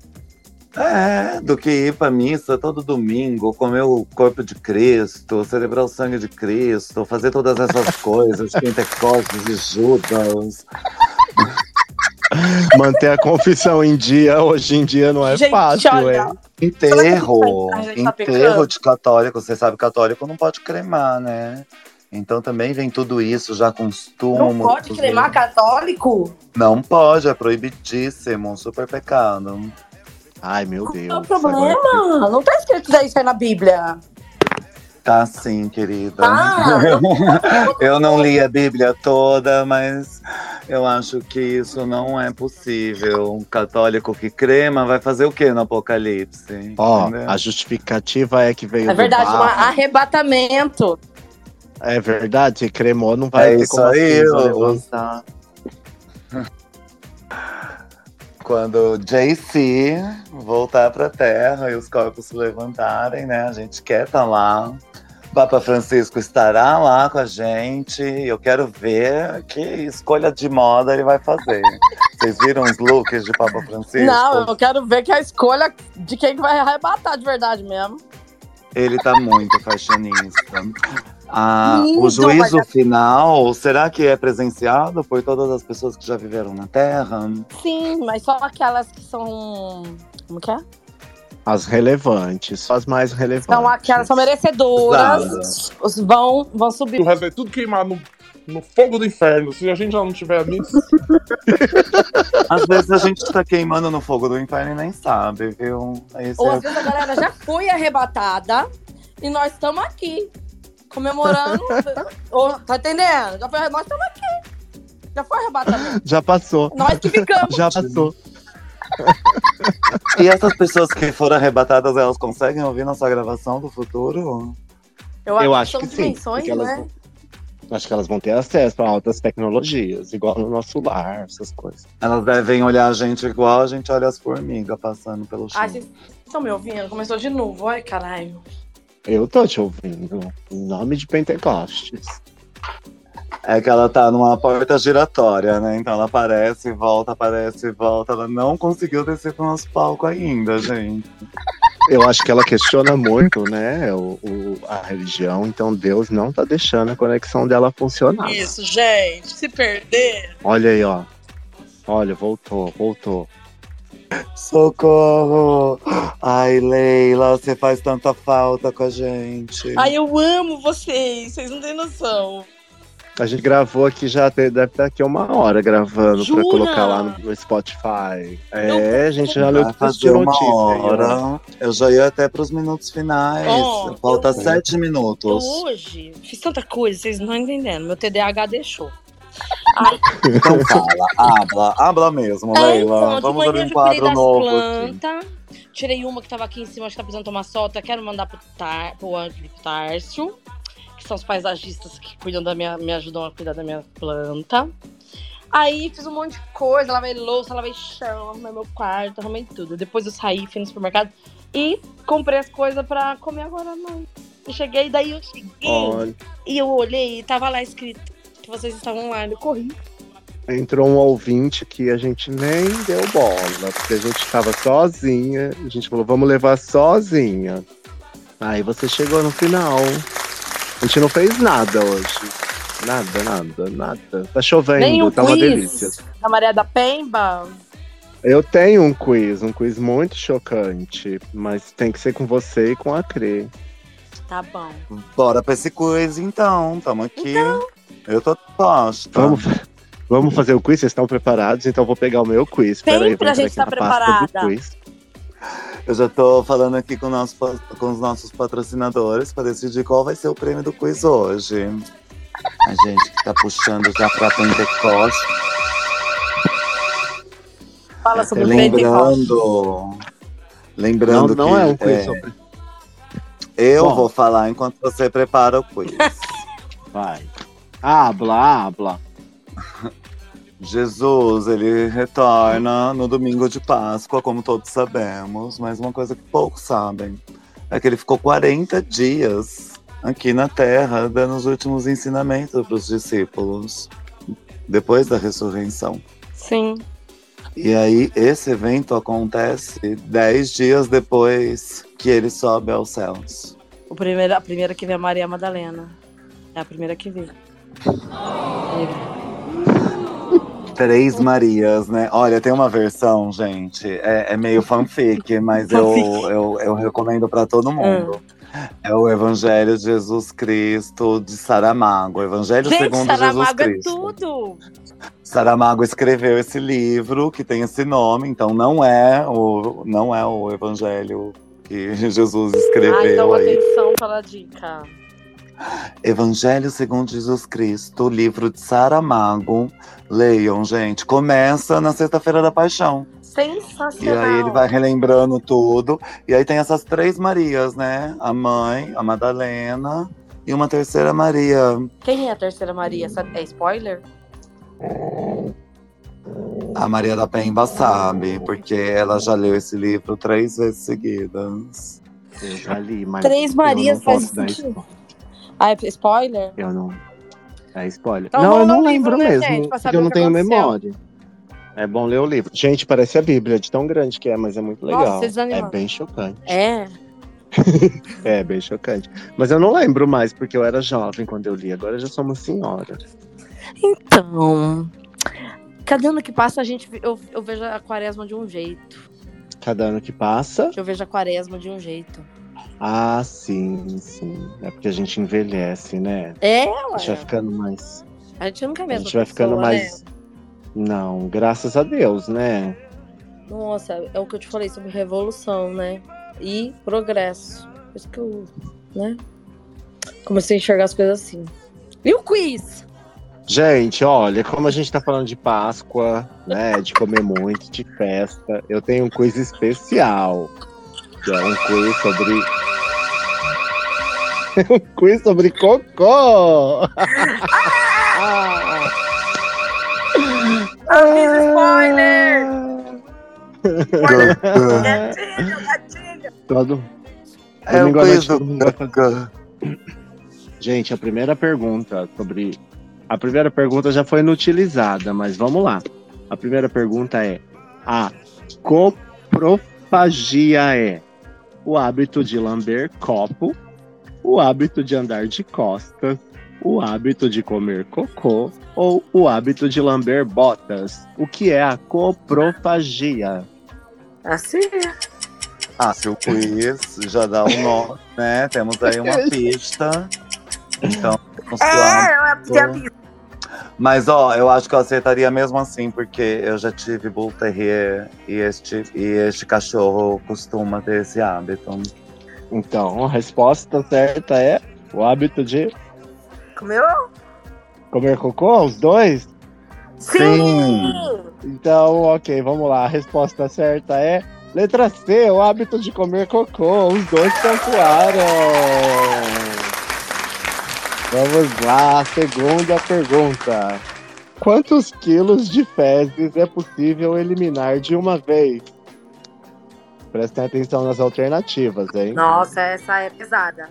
[0.76, 5.88] é, do que ir pra missa todo domingo, comer o corpo de Cristo, celebrar o
[5.88, 10.66] sangue de Cristo, fazer todas essas coisas, Pentecostes e Judas.
[12.76, 16.66] Manter a confissão em dia hoje em dia não é Gente, fácil, olha, é.
[16.66, 21.64] Enterro, tá enterro de católico, você sabe, católico não pode cremar, né?
[22.10, 24.72] Então também vem tudo isso já com os Não túmulos.
[24.74, 26.32] pode cremar católico?
[26.56, 29.72] Não pode, é proibidíssimo, um super pecado.
[30.40, 31.08] Ai, meu Deus.
[31.08, 32.28] Não tem problema.
[32.30, 33.98] Não tá escrito isso aí na Bíblia.
[35.04, 36.24] Tá sim, querida.
[36.24, 36.88] Ah,
[37.78, 40.22] Eu não li a Bíblia toda, mas
[40.66, 43.34] eu acho que isso não é possível.
[43.34, 46.74] Um católico que crema vai fazer o que no Apocalipse?
[46.78, 47.28] Ó, Entendeu?
[47.28, 50.98] a justificativa é que veio É do verdade, um arrebatamento.
[51.80, 55.20] É verdade, cremou, não vai É ter isso como aí, assim, ó.
[58.44, 59.96] Quando JC
[60.30, 63.48] voltar pra Terra e os corpos se levantarem, né?
[63.48, 64.68] A gente quer estar lá.
[65.30, 68.02] O Papa Francisco estará lá com a gente.
[68.02, 71.62] Eu quero ver que escolha de moda ele vai fazer.
[72.20, 74.06] Vocês viram os looks de Papa Francisco?
[74.06, 77.96] Não, eu quero ver que a escolha de quem vai arrebatar de verdade mesmo.
[78.74, 80.62] Ele tá muito fashionista.
[81.36, 86.06] Ah, Lindo, o juízo mas- final, será que é presenciado por todas as pessoas que
[86.06, 87.28] já viveram na Terra?
[87.60, 89.82] Sim, mas só aquelas que são.
[90.28, 90.58] Como que é?
[91.44, 93.46] As relevantes, só as mais relevantes.
[93.46, 95.72] São aquelas são merecedoras.
[95.82, 97.00] Os vão, vão subir.
[97.00, 98.00] O resto vai tudo queimar no,
[98.46, 99.52] no fogo do inferno.
[99.52, 100.78] Se a gente já não tiver a missa.
[102.48, 105.94] Às vezes a gente tá queimando no fogo do inferno e nem sabe, viu?
[106.18, 108.66] Esse Ou é- às vezes a galera já foi arrebatada
[109.20, 110.30] e nós estamos aqui.
[110.94, 111.62] Comemorando.
[112.30, 113.38] Ô, tá entendendo?
[113.40, 114.80] Já foi, nós estamos aqui.
[115.14, 116.02] Já foi arrebatamento.
[116.04, 116.72] Já passou.
[116.74, 117.54] Nós que ficamos.
[117.54, 118.14] Já passou.
[120.18, 124.54] E essas pessoas que foram arrebatadas, elas conseguem ouvir nossa gravação do futuro?
[125.26, 126.14] Eu acho são que sim,
[126.50, 126.86] elas né?
[127.70, 131.86] Acho que elas vão ter acesso a altas tecnologias, igual no nosso lar, essas coisas.
[132.00, 135.60] Elas devem olhar a gente igual a gente olha as formigas passando pelo chão.
[135.60, 135.86] Ai, vocês
[136.26, 136.88] estão me ouvindo?
[136.88, 137.66] Começou de novo.
[137.66, 138.42] Ai, caralho.
[139.06, 140.32] Eu tô te ouvindo.
[140.50, 142.06] Em nome de Pentecostes.
[143.46, 145.76] É que ela tá numa porta giratória, né?
[145.76, 148.12] Então ela aparece e volta, aparece e volta.
[148.12, 151.10] Ela não conseguiu descer pro nosso palco ainda, gente.
[151.90, 156.42] Eu acho que ela questiona muito, né, o, o- a religião, então Deus não tá
[156.42, 158.32] deixando a conexão dela funcionar.
[158.32, 159.30] Isso, gente.
[159.30, 160.34] Se perder.
[160.42, 161.02] Olha aí, ó.
[161.86, 163.28] Olha, voltou, voltou.
[164.34, 165.78] Socorro!
[166.20, 169.72] Ai, Leila, você faz tanta falta com a gente.
[169.76, 171.32] Ai, eu amo vocês.
[171.34, 172.44] Vocês não têm noção.
[173.18, 176.42] A gente gravou aqui já, deve estar aqui uma hora gravando Jura?
[176.42, 178.40] pra colocar lá no, Spotify.
[178.52, 180.78] Não, É, a gente já leu tudo de uma ó.
[180.82, 181.40] hora.
[181.60, 183.46] Eu já ia até pros minutos finais.
[183.48, 185.44] Ó, Falta eu- sete Eu minutos.
[185.44, 187.86] hoje fiz tanta coisa, vocês não estão entendendo.
[187.86, 188.90] Meu TDAH deixou.
[190.24, 193.18] Então fala, habla, habla mesmo, Leila.
[193.18, 194.98] então, Vamos abrir um quadro novo aqui.
[194.98, 195.26] plantas.
[195.72, 197.82] Tirei uma que tava aqui em cima, acho que tá precisando tomar solta.
[197.82, 199.10] Quero mandar pro, tar, pro
[199.62, 200.38] Tárcio,
[200.96, 204.68] que são os paisagistas que cuidam da minha, me ajudam a cuidar da minha planta.
[205.50, 209.76] Aí fiz um monte de coisa, lavei louça, lavei chão, arrumei meu quarto, arrumei tudo.
[209.76, 211.12] Depois eu saí, fui no supermercado
[211.52, 214.08] e comprei as coisas pra comer agora à noite.
[214.46, 216.14] E cheguei, daí eu cheguei Olha,
[216.46, 218.13] e eu olhei e tava lá escrito
[218.44, 219.32] que vocês estavam online.
[219.32, 219.72] Eu corri.
[220.48, 225.50] entrou um ouvinte que a gente nem deu bola, porque a gente tava sozinha.
[225.64, 227.64] A gente falou, vamos levar sozinha.
[228.38, 229.78] Aí você chegou no final.
[229.78, 232.20] A gente não fez nada hoje.
[232.86, 234.28] Nada, nada, nada.
[234.32, 235.90] Tá chovendo, Nem um tá uma delícia.
[236.20, 237.48] da Maria da Pemba.
[238.22, 242.76] Eu tenho um quiz, um quiz muito chocante, mas tem que ser com você e
[242.76, 243.46] com a Crê.
[244.28, 244.70] Tá bom.
[245.16, 247.30] Bora pra esse quiz então, tamo aqui.
[247.30, 247.73] Então.
[248.06, 249.20] Eu tô posta.
[249.20, 249.44] Vamos,
[250.08, 250.80] vamos fazer o quiz?
[250.80, 251.66] Vocês estão preparados?
[251.66, 252.82] Então eu vou pegar o meu quiz.
[252.82, 254.40] Pera aí, Sempre vou a gente aqui tá preparada.
[254.46, 254.76] quiz.
[255.86, 257.36] Eu já tô falando aqui com, nosso
[257.78, 261.68] com os nossos patrocinadores pra decidir qual vai ser o prêmio do quiz hoje.
[262.66, 265.26] A gente que tá puxando já pra Pentecoste.
[268.02, 269.20] Fala sobre o Pentecoste.
[269.20, 269.36] Lembrando.
[269.36, 269.98] Não,
[270.76, 272.34] Lembrando não que é um quiz é, sobre.
[273.56, 273.94] eu Bom.
[273.94, 275.94] vou falar enquanto você prepara o quiz.
[276.92, 277.22] Vai.
[277.86, 279.00] Habla, habla.
[280.58, 286.62] Jesus, ele retorna no domingo de Páscoa, como todos sabemos, mas uma coisa que poucos
[286.62, 287.20] sabem
[287.70, 292.86] é que ele ficou 40 dias aqui na Terra, dando os últimos ensinamentos para os
[292.86, 293.90] discípulos,
[294.66, 296.00] depois da ressurreição.
[296.32, 296.76] Sim.
[297.54, 303.58] E aí, esse evento acontece 10 dias depois que ele sobe aos céus.
[303.90, 305.94] O primeiro, a primeira que vê é a Maria Madalena.
[306.54, 307.28] É a primeira que vê.
[310.74, 312.08] Três Marias, né?
[312.12, 315.94] Olha, tem uma versão, gente, é, é meio fanfic, mas eu,
[316.28, 318.20] eu, eu recomendo para todo mundo.
[318.82, 322.22] É o Evangelho de Jesus Cristo de Saramago.
[322.22, 323.90] Evangelho Gente, segundo Jesus Saramago é Cristo.
[323.90, 324.58] tudo.
[325.22, 330.52] Saramago escreveu esse livro que tem esse nome, então não é o, não é o
[330.52, 331.32] Evangelho
[331.64, 333.56] que Jesus escreveu então aí.
[333.56, 334.82] atenção pela dica.
[336.02, 339.70] Evangelho segundo Jesus Cristo, livro de Saramago.
[340.10, 341.04] Leiam, gente.
[341.06, 343.06] Começa na Sexta-feira da Paixão.
[343.22, 344.24] E Sensacional.
[344.24, 346.00] aí ele vai relembrando tudo.
[346.28, 348.14] E aí tem essas três Marias, né?
[348.20, 350.08] A mãe, a Madalena
[350.46, 351.78] e uma terceira Maria.
[352.00, 353.08] Quem é a terceira Maria?
[353.08, 354.00] Sabe- É spoiler?
[356.74, 362.02] A Maria da Pemba sabe, porque ela já leu esse livro três vezes seguidas.
[362.42, 363.22] Eu já li, mas.
[363.24, 364.84] Três Marias faz sentido.
[365.58, 366.52] Ah, é spoiler?
[366.56, 366.92] Eu não.
[367.74, 368.28] É spoiler.
[368.28, 369.42] Então não, eu não lembro né, mesmo.
[369.44, 370.50] gente, porque eu não tenho aconteceu.
[370.50, 370.92] memória.
[371.76, 372.50] É bom ler o livro.
[372.54, 375.18] Gente, parece a Bíblia, de tão grande que é, mas é muito Nossa, legal.
[375.18, 376.40] vocês é bem chocante.
[376.46, 376.86] É.
[378.24, 379.08] É, bem chocante.
[379.36, 381.72] Mas eu não lembro mais, porque eu era jovem quando eu li.
[381.72, 382.98] Agora eu já sou uma senhora.
[383.82, 384.90] Então.
[385.84, 386.88] Cada ano que passa, a gente.
[387.00, 389.10] Eu, eu vejo a quaresma de um jeito.
[389.60, 390.70] Cada ano que passa.
[390.76, 392.20] Eu vejo a quaresma de um jeito.
[392.80, 394.50] Ah, sim, sim.
[394.62, 396.34] É porque a gente envelhece, né?
[396.40, 397.16] É, A gente vai ué.
[397.16, 398.04] ficando mais.
[398.40, 400.02] A gente nunca é a A gente vai ficando pessoa, mais.
[400.02, 400.08] né?
[400.74, 402.76] Não, graças a Deus, né?
[403.48, 406.00] Nossa, é o que eu te falei sobre revolução, né?
[406.40, 407.68] E progresso.
[407.68, 408.44] Por isso que eu,
[408.94, 409.16] né?
[410.24, 411.44] Comecei a enxergar as coisas assim.
[412.04, 412.84] E o quiz?
[413.46, 416.80] Gente, olha, como a gente tá falando de Páscoa, né?
[416.80, 420.50] De comer muito, de festa, eu tenho um quiz especial.
[421.22, 422.63] Que é um quiz sobre.
[424.70, 426.88] Um quiz sobre cocô!
[430.88, 432.46] Avisa spoiler!
[433.64, 434.36] Spoiler!
[434.42, 436.32] Gã, Gatilho, gatilho!
[436.46, 436.84] Todo...
[437.66, 438.40] É o quiz do
[438.92, 439.30] Gã.
[440.60, 442.58] Gente, a primeira pergunta sobre.
[443.08, 445.82] A primeira pergunta já foi inutilizada, mas vamos lá.
[446.30, 447.40] A primeira pergunta é:
[447.86, 448.10] a
[448.62, 449.56] coprofagia
[450.76, 451.00] é
[451.64, 453.56] o hábito de lamber copo,
[454.24, 456.18] o hábito de andar de costas,
[456.62, 461.06] o hábito de comer cocô ou o hábito de lamber botas?
[461.18, 463.44] O que é a coprofagia?
[464.24, 464.60] Assim.
[465.78, 468.48] Ah, se o quiz já dá um nó, né?
[468.48, 470.08] Temos aí uma pista.
[470.82, 472.10] Então, vamos lá.
[472.10, 472.90] É, eu tinha.
[473.78, 478.08] Mas ó, eu acho que eu acertaria mesmo assim, porque eu já tive Bull Terrier
[478.26, 481.82] e este, e este cachorro costuma ter esse hábito.
[482.52, 484.60] Então, a resposta certa é
[484.92, 485.74] o hábito de
[486.56, 486.84] Comeu?
[487.90, 489.28] comer cocô, os dois?
[489.98, 490.92] Sim!
[491.44, 492.84] Então, ok, vamos lá.
[492.84, 494.22] A resposta certa é
[494.54, 496.88] letra C, o hábito de comer cocô.
[496.88, 498.18] Os dois pontuaram.
[501.12, 503.80] Vamos lá, segunda pergunta.
[504.40, 508.62] Quantos quilos de fezes é possível eliminar de uma vez?
[510.14, 512.12] Prestem atenção nas alternativas, hein?
[512.12, 513.68] Nossa, essa é pesada.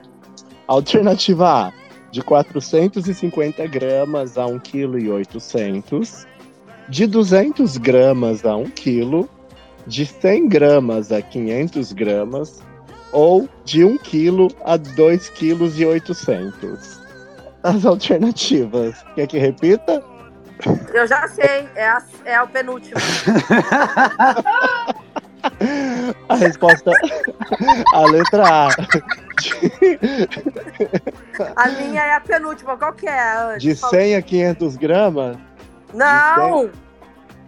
[0.67, 1.71] Alternativa A,
[2.11, 6.27] de 450 gramas a 1,8 kg.
[6.89, 9.25] De 200 gramas a 1 kg.
[9.87, 12.61] De 100 gramas a 500 gramas.
[13.13, 16.77] Ou de 1 kg a 2,8 kg.
[17.63, 19.01] As alternativas.
[19.15, 20.03] Quer que repita?
[20.93, 22.99] Eu já sei, é, a- é o penúltimo.
[26.29, 26.91] A resposta.
[27.93, 28.69] A letra A.
[31.55, 32.77] A minha é a penúltima.
[32.77, 33.57] Qual que é?
[33.57, 35.37] De 100 a 500 gramas.
[35.93, 36.69] Não!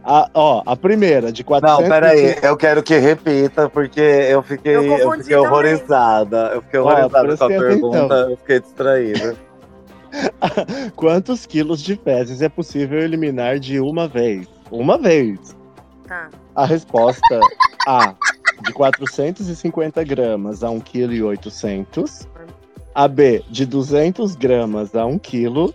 [0.08, 4.76] A, ó, a primeira, de 400 Não, peraí, eu quero que repita, porque eu fiquei,
[4.76, 6.52] Eu eu fiquei horrorizada.
[6.54, 9.36] Eu fiquei Ó, horrorizada com a pergunta, eu fiquei distraída.
[10.96, 14.48] Quantos quilos de fezes é possível eliminar de uma vez?
[14.70, 15.56] Uma vez.
[16.08, 16.30] Tá.
[16.56, 17.40] A resposta
[17.88, 18.16] A,
[18.64, 22.28] de 450 gramas a 1,8 kg.
[22.94, 25.74] A B, de 200 gramas a 1 kg.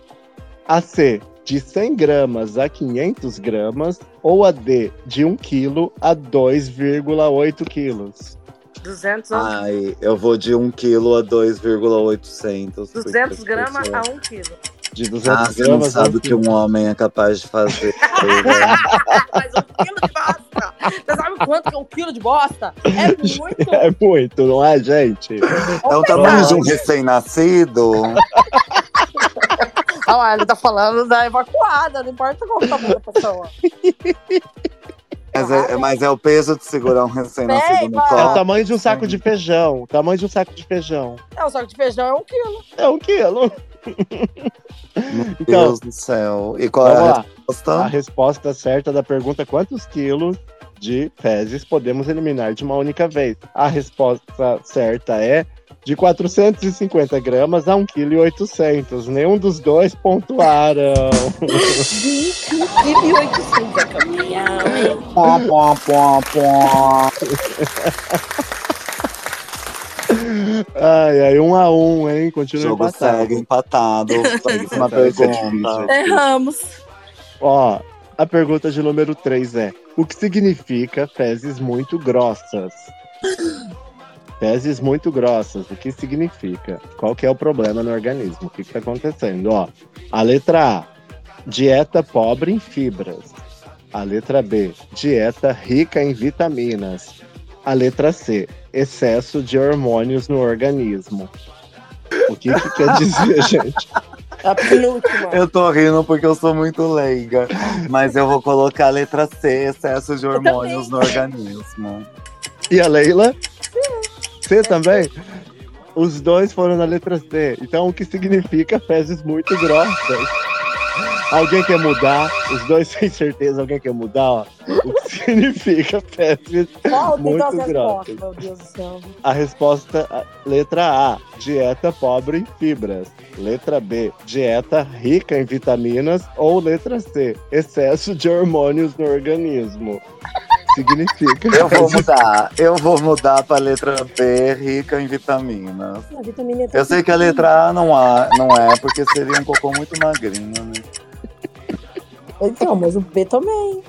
[0.67, 3.99] A C, de 100 gramas a 500 gramas.
[4.23, 8.37] Ou a D, de 1 kg a 2,8 quilos.
[8.83, 12.91] 200, Ai, eu vou de 1 kg a 2,800.
[12.91, 14.57] 200 porque gramas a sou- 1 quilo.
[14.93, 17.41] De 200 Ah, você não gramas a 1 sabe o que um homem é capaz
[17.41, 17.95] de fazer.
[19.33, 20.73] Mas um quilo de bosta!
[20.81, 22.73] Você sabe quanto que é um quilo de bosta?
[22.83, 23.73] É muito!
[23.73, 25.39] É muito, não é, gente?
[25.89, 27.91] É o tamanho de um recém-nascido.
[30.07, 33.49] Ah, lá, ele tá falando da evacuada, não importa qual o tamanho da pessoa.
[35.33, 38.09] Mas é, mas é o peso de segurar um recém-nascido no vai.
[38.09, 38.33] É o colo.
[38.33, 39.83] tamanho de um saco de feijão.
[39.83, 41.15] O tamanho de um saco de feijão.
[41.35, 42.63] É, o saco de feijão é um quilo.
[42.75, 43.51] É um quilo.
[43.85, 46.55] Meu Então- Deus do céu.
[46.59, 47.11] E qual é a lá.
[47.11, 47.87] A resposta?
[47.87, 50.37] resposta certa da pergunta: quantos quilos
[50.79, 53.37] de fezes podemos eliminar de uma única vez?
[53.53, 55.45] A resposta certa é
[55.85, 59.09] de 450 gramas a 1,8 kg.
[59.09, 60.93] Nenhum dos dois pontuaram.
[61.41, 64.95] 1,800 é
[70.75, 72.31] Ai, ai, um a um, hein?
[72.31, 73.17] Continua jogo empatado.
[73.17, 74.13] segue empatado.
[74.41, 75.27] Próxima Tá, é pergunta.
[75.27, 76.61] difícil, Erramos.
[77.39, 77.79] Ó,
[78.17, 82.73] a pergunta de número 3 é: O que significa fezes muito grossas?
[84.39, 86.81] Fezes muito grossas, o que significa?
[86.97, 88.47] Qual que é o problema no organismo?
[88.47, 89.51] O que está acontecendo?
[89.51, 89.67] Ó,
[90.11, 90.83] a letra A,
[91.45, 93.33] dieta pobre em fibras.
[93.93, 97.21] A letra B, dieta rica em vitaminas.
[97.63, 101.29] A letra C, excesso de hormônios no organismo.
[102.29, 103.87] O que, que quer dizer, gente?
[104.43, 105.29] A penúltima.
[105.31, 107.47] Eu tô rindo porque eu sou muito leiga.
[107.89, 112.05] Mas eu vou colocar a letra C, excesso de hormônios no organismo.
[112.71, 113.35] E a Leila?
[114.41, 115.11] C também?
[115.93, 117.57] Os dois foram na letra C.
[117.61, 120.40] Então, o que significa fezes muito grossas?
[121.31, 122.29] Alguém quer mudar?
[122.51, 124.31] Os dois sem certeza, alguém quer mudar?
[124.31, 124.45] Ó,
[124.85, 129.01] o que significa fezes Qual tem muito as respostas, meu Deus do céu?
[129.23, 133.07] A resposta, letra A, dieta pobre em fibras.
[133.37, 136.21] Letra B, dieta rica em vitaminas.
[136.35, 140.01] Ou letra C, excesso de hormônios no organismo.
[140.75, 141.49] Significa.
[141.57, 142.51] Eu vou mudar.
[142.57, 146.03] Eu vou mudar pra letra B, rica em vitaminas.
[146.17, 149.39] A vitamina tá Eu sei que a letra A não, há, não é, porque seria
[149.39, 150.71] um cocô muito magrinho, né?
[152.41, 153.81] Então, mas o B também.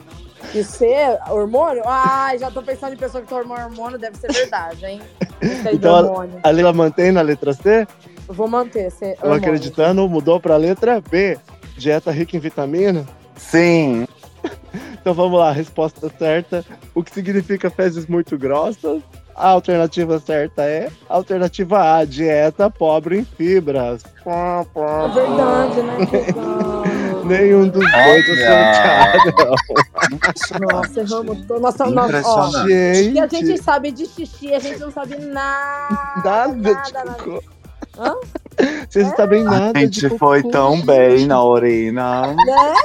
[0.55, 0.87] E o C,
[1.31, 1.83] hormônio?
[1.87, 5.01] Ai, já tô pensando em pessoa que toma hormônio, deve ser verdade, hein?
[5.73, 6.41] Então, hormônio.
[6.43, 7.87] A Leila mantém na letra C?
[8.29, 8.91] Eu vou manter.
[8.91, 11.39] C, Eu acreditando, mudou pra letra B.
[11.77, 13.07] Dieta rica em vitamina.
[13.37, 14.07] Sim.
[15.01, 16.65] Então vamos lá, a resposta certa.
[16.95, 19.03] O que significa fezes muito grossas?
[19.35, 24.05] A alternativa certa é alternativa A, dieta pobre em fibras.
[24.25, 25.97] Pá, pá, É verdade, né?
[27.25, 29.55] Nenhum dos dois acertaram.
[30.61, 31.47] Nossa, erramos.
[31.47, 31.61] todo.
[31.61, 32.49] Nossa, nossa, ó.
[32.49, 33.11] Impressionante.
[33.13, 36.23] E a Gente, gente sabe de xixi, a gente não sabe nada.
[36.25, 37.41] nada de nada, nada.
[37.99, 38.15] Hã?
[38.89, 40.87] Vocês não sabem nada A gente foi tão gente.
[40.87, 42.29] bem na urina.
[42.29, 42.35] Né,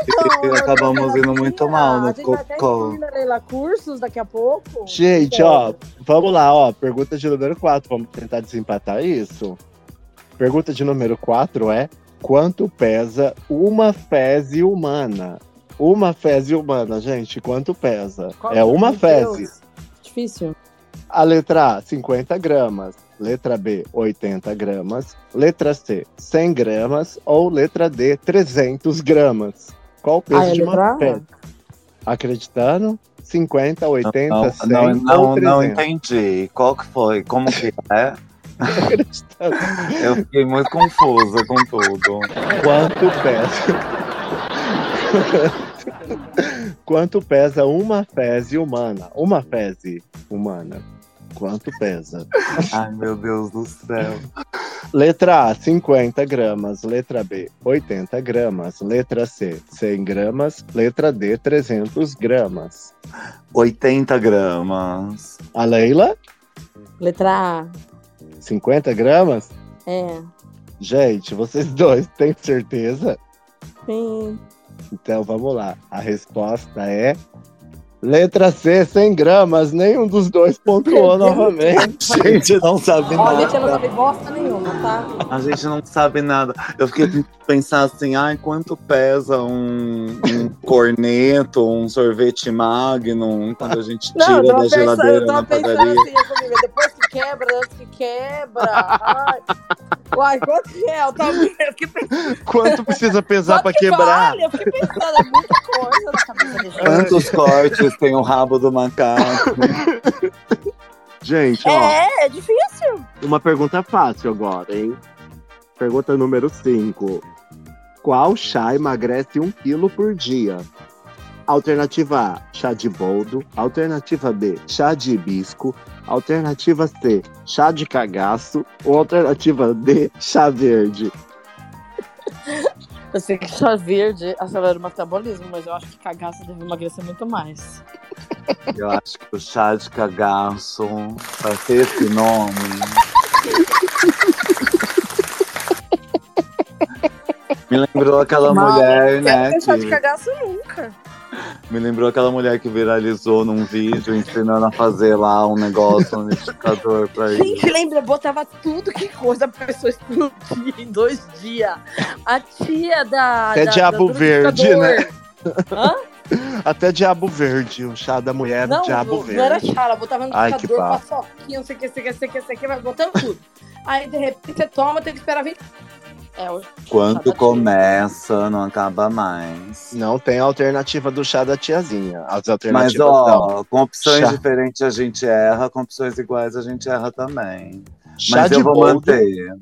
[0.04, 2.98] então, Acabamos indo muito mal no A gente vai até cocô.
[3.14, 4.86] Leila cursos daqui a pouco.
[4.86, 6.72] Gente, ó, vamos lá, ó.
[6.74, 7.90] Pergunta de número 4.
[7.90, 9.58] Vamos tentar desempatar isso.
[10.38, 11.90] Pergunta de número 4 é:
[12.22, 15.40] quanto pesa uma fezes humana?
[15.80, 18.30] Uma fezes humana, gente, quanto pesa?
[18.40, 19.62] Qual- é uma fezes.
[20.02, 20.56] Difícil.
[21.10, 22.96] A letra A, 50 gramas.
[23.20, 25.16] Letra B, 80 gramas.
[25.34, 27.20] Letra C, 100 gramas.
[27.26, 29.70] Ou letra D, 300 gramas.
[30.02, 31.22] Qual o peso Ah, é de uma fezes?
[32.06, 32.98] Acreditando?
[33.24, 34.96] 50, 80, Não, 100 não, ou
[35.28, 35.42] não, 300?
[35.44, 36.50] não entendi.
[36.54, 37.24] Qual que foi?
[37.24, 38.14] Como que é?
[38.60, 39.56] Acreditando.
[40.02, 42.20] Eu fiquei muito confusa com tudo.
[42.64, 43.98] Quanto pesa?
[46.86, 49.10] Quanto pesa uma fezes humana?
[49.16, 50.82] Uma fezes humana.
[51.36, 52.26] Quanto pesa?
[52.74, 54.20] Ai, meu Deus do céu.
[54.94, 56.84] Letra A, 50 gramas.
[56.84, 58.82] Letra B, 80 gramas.
[58.82, 60.66] Letra C, 100 gramas.
[60.74, 62.94] Letra D, 300 gramas.
[63.54, 65.38] 80 gramas.
[65.54, 66.16] A Leila,
[67.00, 67.68] Letra A.
[68.48, 69.50] 50 gramas?
[69.86, 70.22] É.
[70.80, 73.18] Gente, vocês dois têm certeza?
[73.86, 74.40] Sim.
[74.92, 75.76] Então vamos lá.
[75.92, 77.16] A resposta é.
[78.00, 79.72] Letra C, 100 gramas.
[79.74, 82.14] Nenhum dos dois pontuou novamente.
[82.22, 83.72] A gente não sabe Ó, a gente não nada.
[83.72, 85.08] sabe bosta nenhuma, tá?
[85.32, 86.54] A gente não sabe nada.
[86.78, 93.82] Eu fiquei pensar assim, ai, quanto pesa um, um corneto, um sorvete magnum, quando a
[93.82, 96.02] gente Não, eu tira tava da pensando, eu geladeira tava na pensando padaria.
[96.02, 98.72] assim, eu comigo, depois quebra, antes que quebra.
[99.02, 99.42] Ai.
[100.16, 101.04] Uai, quanto que é?
[101.04, 102.44] Eu, tava, eu fiquei pensando.
[102.46, 104.30] Quanto precisa pesar pra que quebrar?
[104.30, 104.44] vale?
[104.46, 109.56] Eu fiquei pensando, é muita coisa na cabeça Quantos cortes tem o rabo do macaco?
[111.22, 113.06] Gente, ó, É, é difícil.
[113.22, 114.98] uma pergunta fácil agora, hein?
[115.78, 117.22] Pergunta número 5.
[118.02, 120.58] Qual chá emagrece um quilo por dia?
[121.48, 123.42] Alternativa A, chá de boldo.
[123.56, 125.74] Alternativa B, chá de hibisco.
[126.06, 128.66] Alternativa C, chá de cagaço.
[128.84, 131.10] Ou alternativa D, chá verde.
[133.14, 137.06] Eu sei que chá verde acelera o metabolismo, mas eu acho que cagaço deve emagrecer
[137.06, 137.82] muito mais.
[138.76, 140.86] Eu acho que o chá de cagaço,
[141.42, 142.52] pra ter esse nome.
[147.72, 149.50] Me lembrou aquela mulher, né?
[149.50, 150.94] Quero ter chá de cagaço nunca.
[151.70, 156.28] Me lembrou aquela mulher que viralizou num vídeo ensinando a fazer lá um negócio, um
[156.28, 157.44] liquidificador pra isso.
[157.44, 158.02] Gente, lembra?
[158.02, 161.76] Botava tudo que coisa pra pessoa explodir em dois dias.
[162.26, 163.52] A tia da.
[163.52, 165.18] Até da, diabo do verde, liquidificador.
[165.72, 165.96] Hã?
[166.66, 167.86] Até diabo verde.
[167.86, 169.38] O chá da mulher era Não, diabo não, verde.
[169.38, 171.08] não era chá, ela botava no Ai, liquidificador, bafo.
[171.10, 172.80] paçoquinha, não sei o que, sei o que, sei o que, sei o que, vai
[172.82, 173.40] botando tudo.
[173.86, 175.58] Aí, de repente, você toma, tem que esperar 20.
[176.38, 179.90] É, o Quando começa, não acaba mais.
[179.94, 182.22] Não tem alternativa do chá da tiazinha.
[182.28, 184.32] As Mas, alternativas são ó, com opções Chá.
[184.34, 187.84] diferentes a gente erra, com opções iguais a gente erra também.
[188.20, 189.56] chá Mas de eu vou boldo, manter.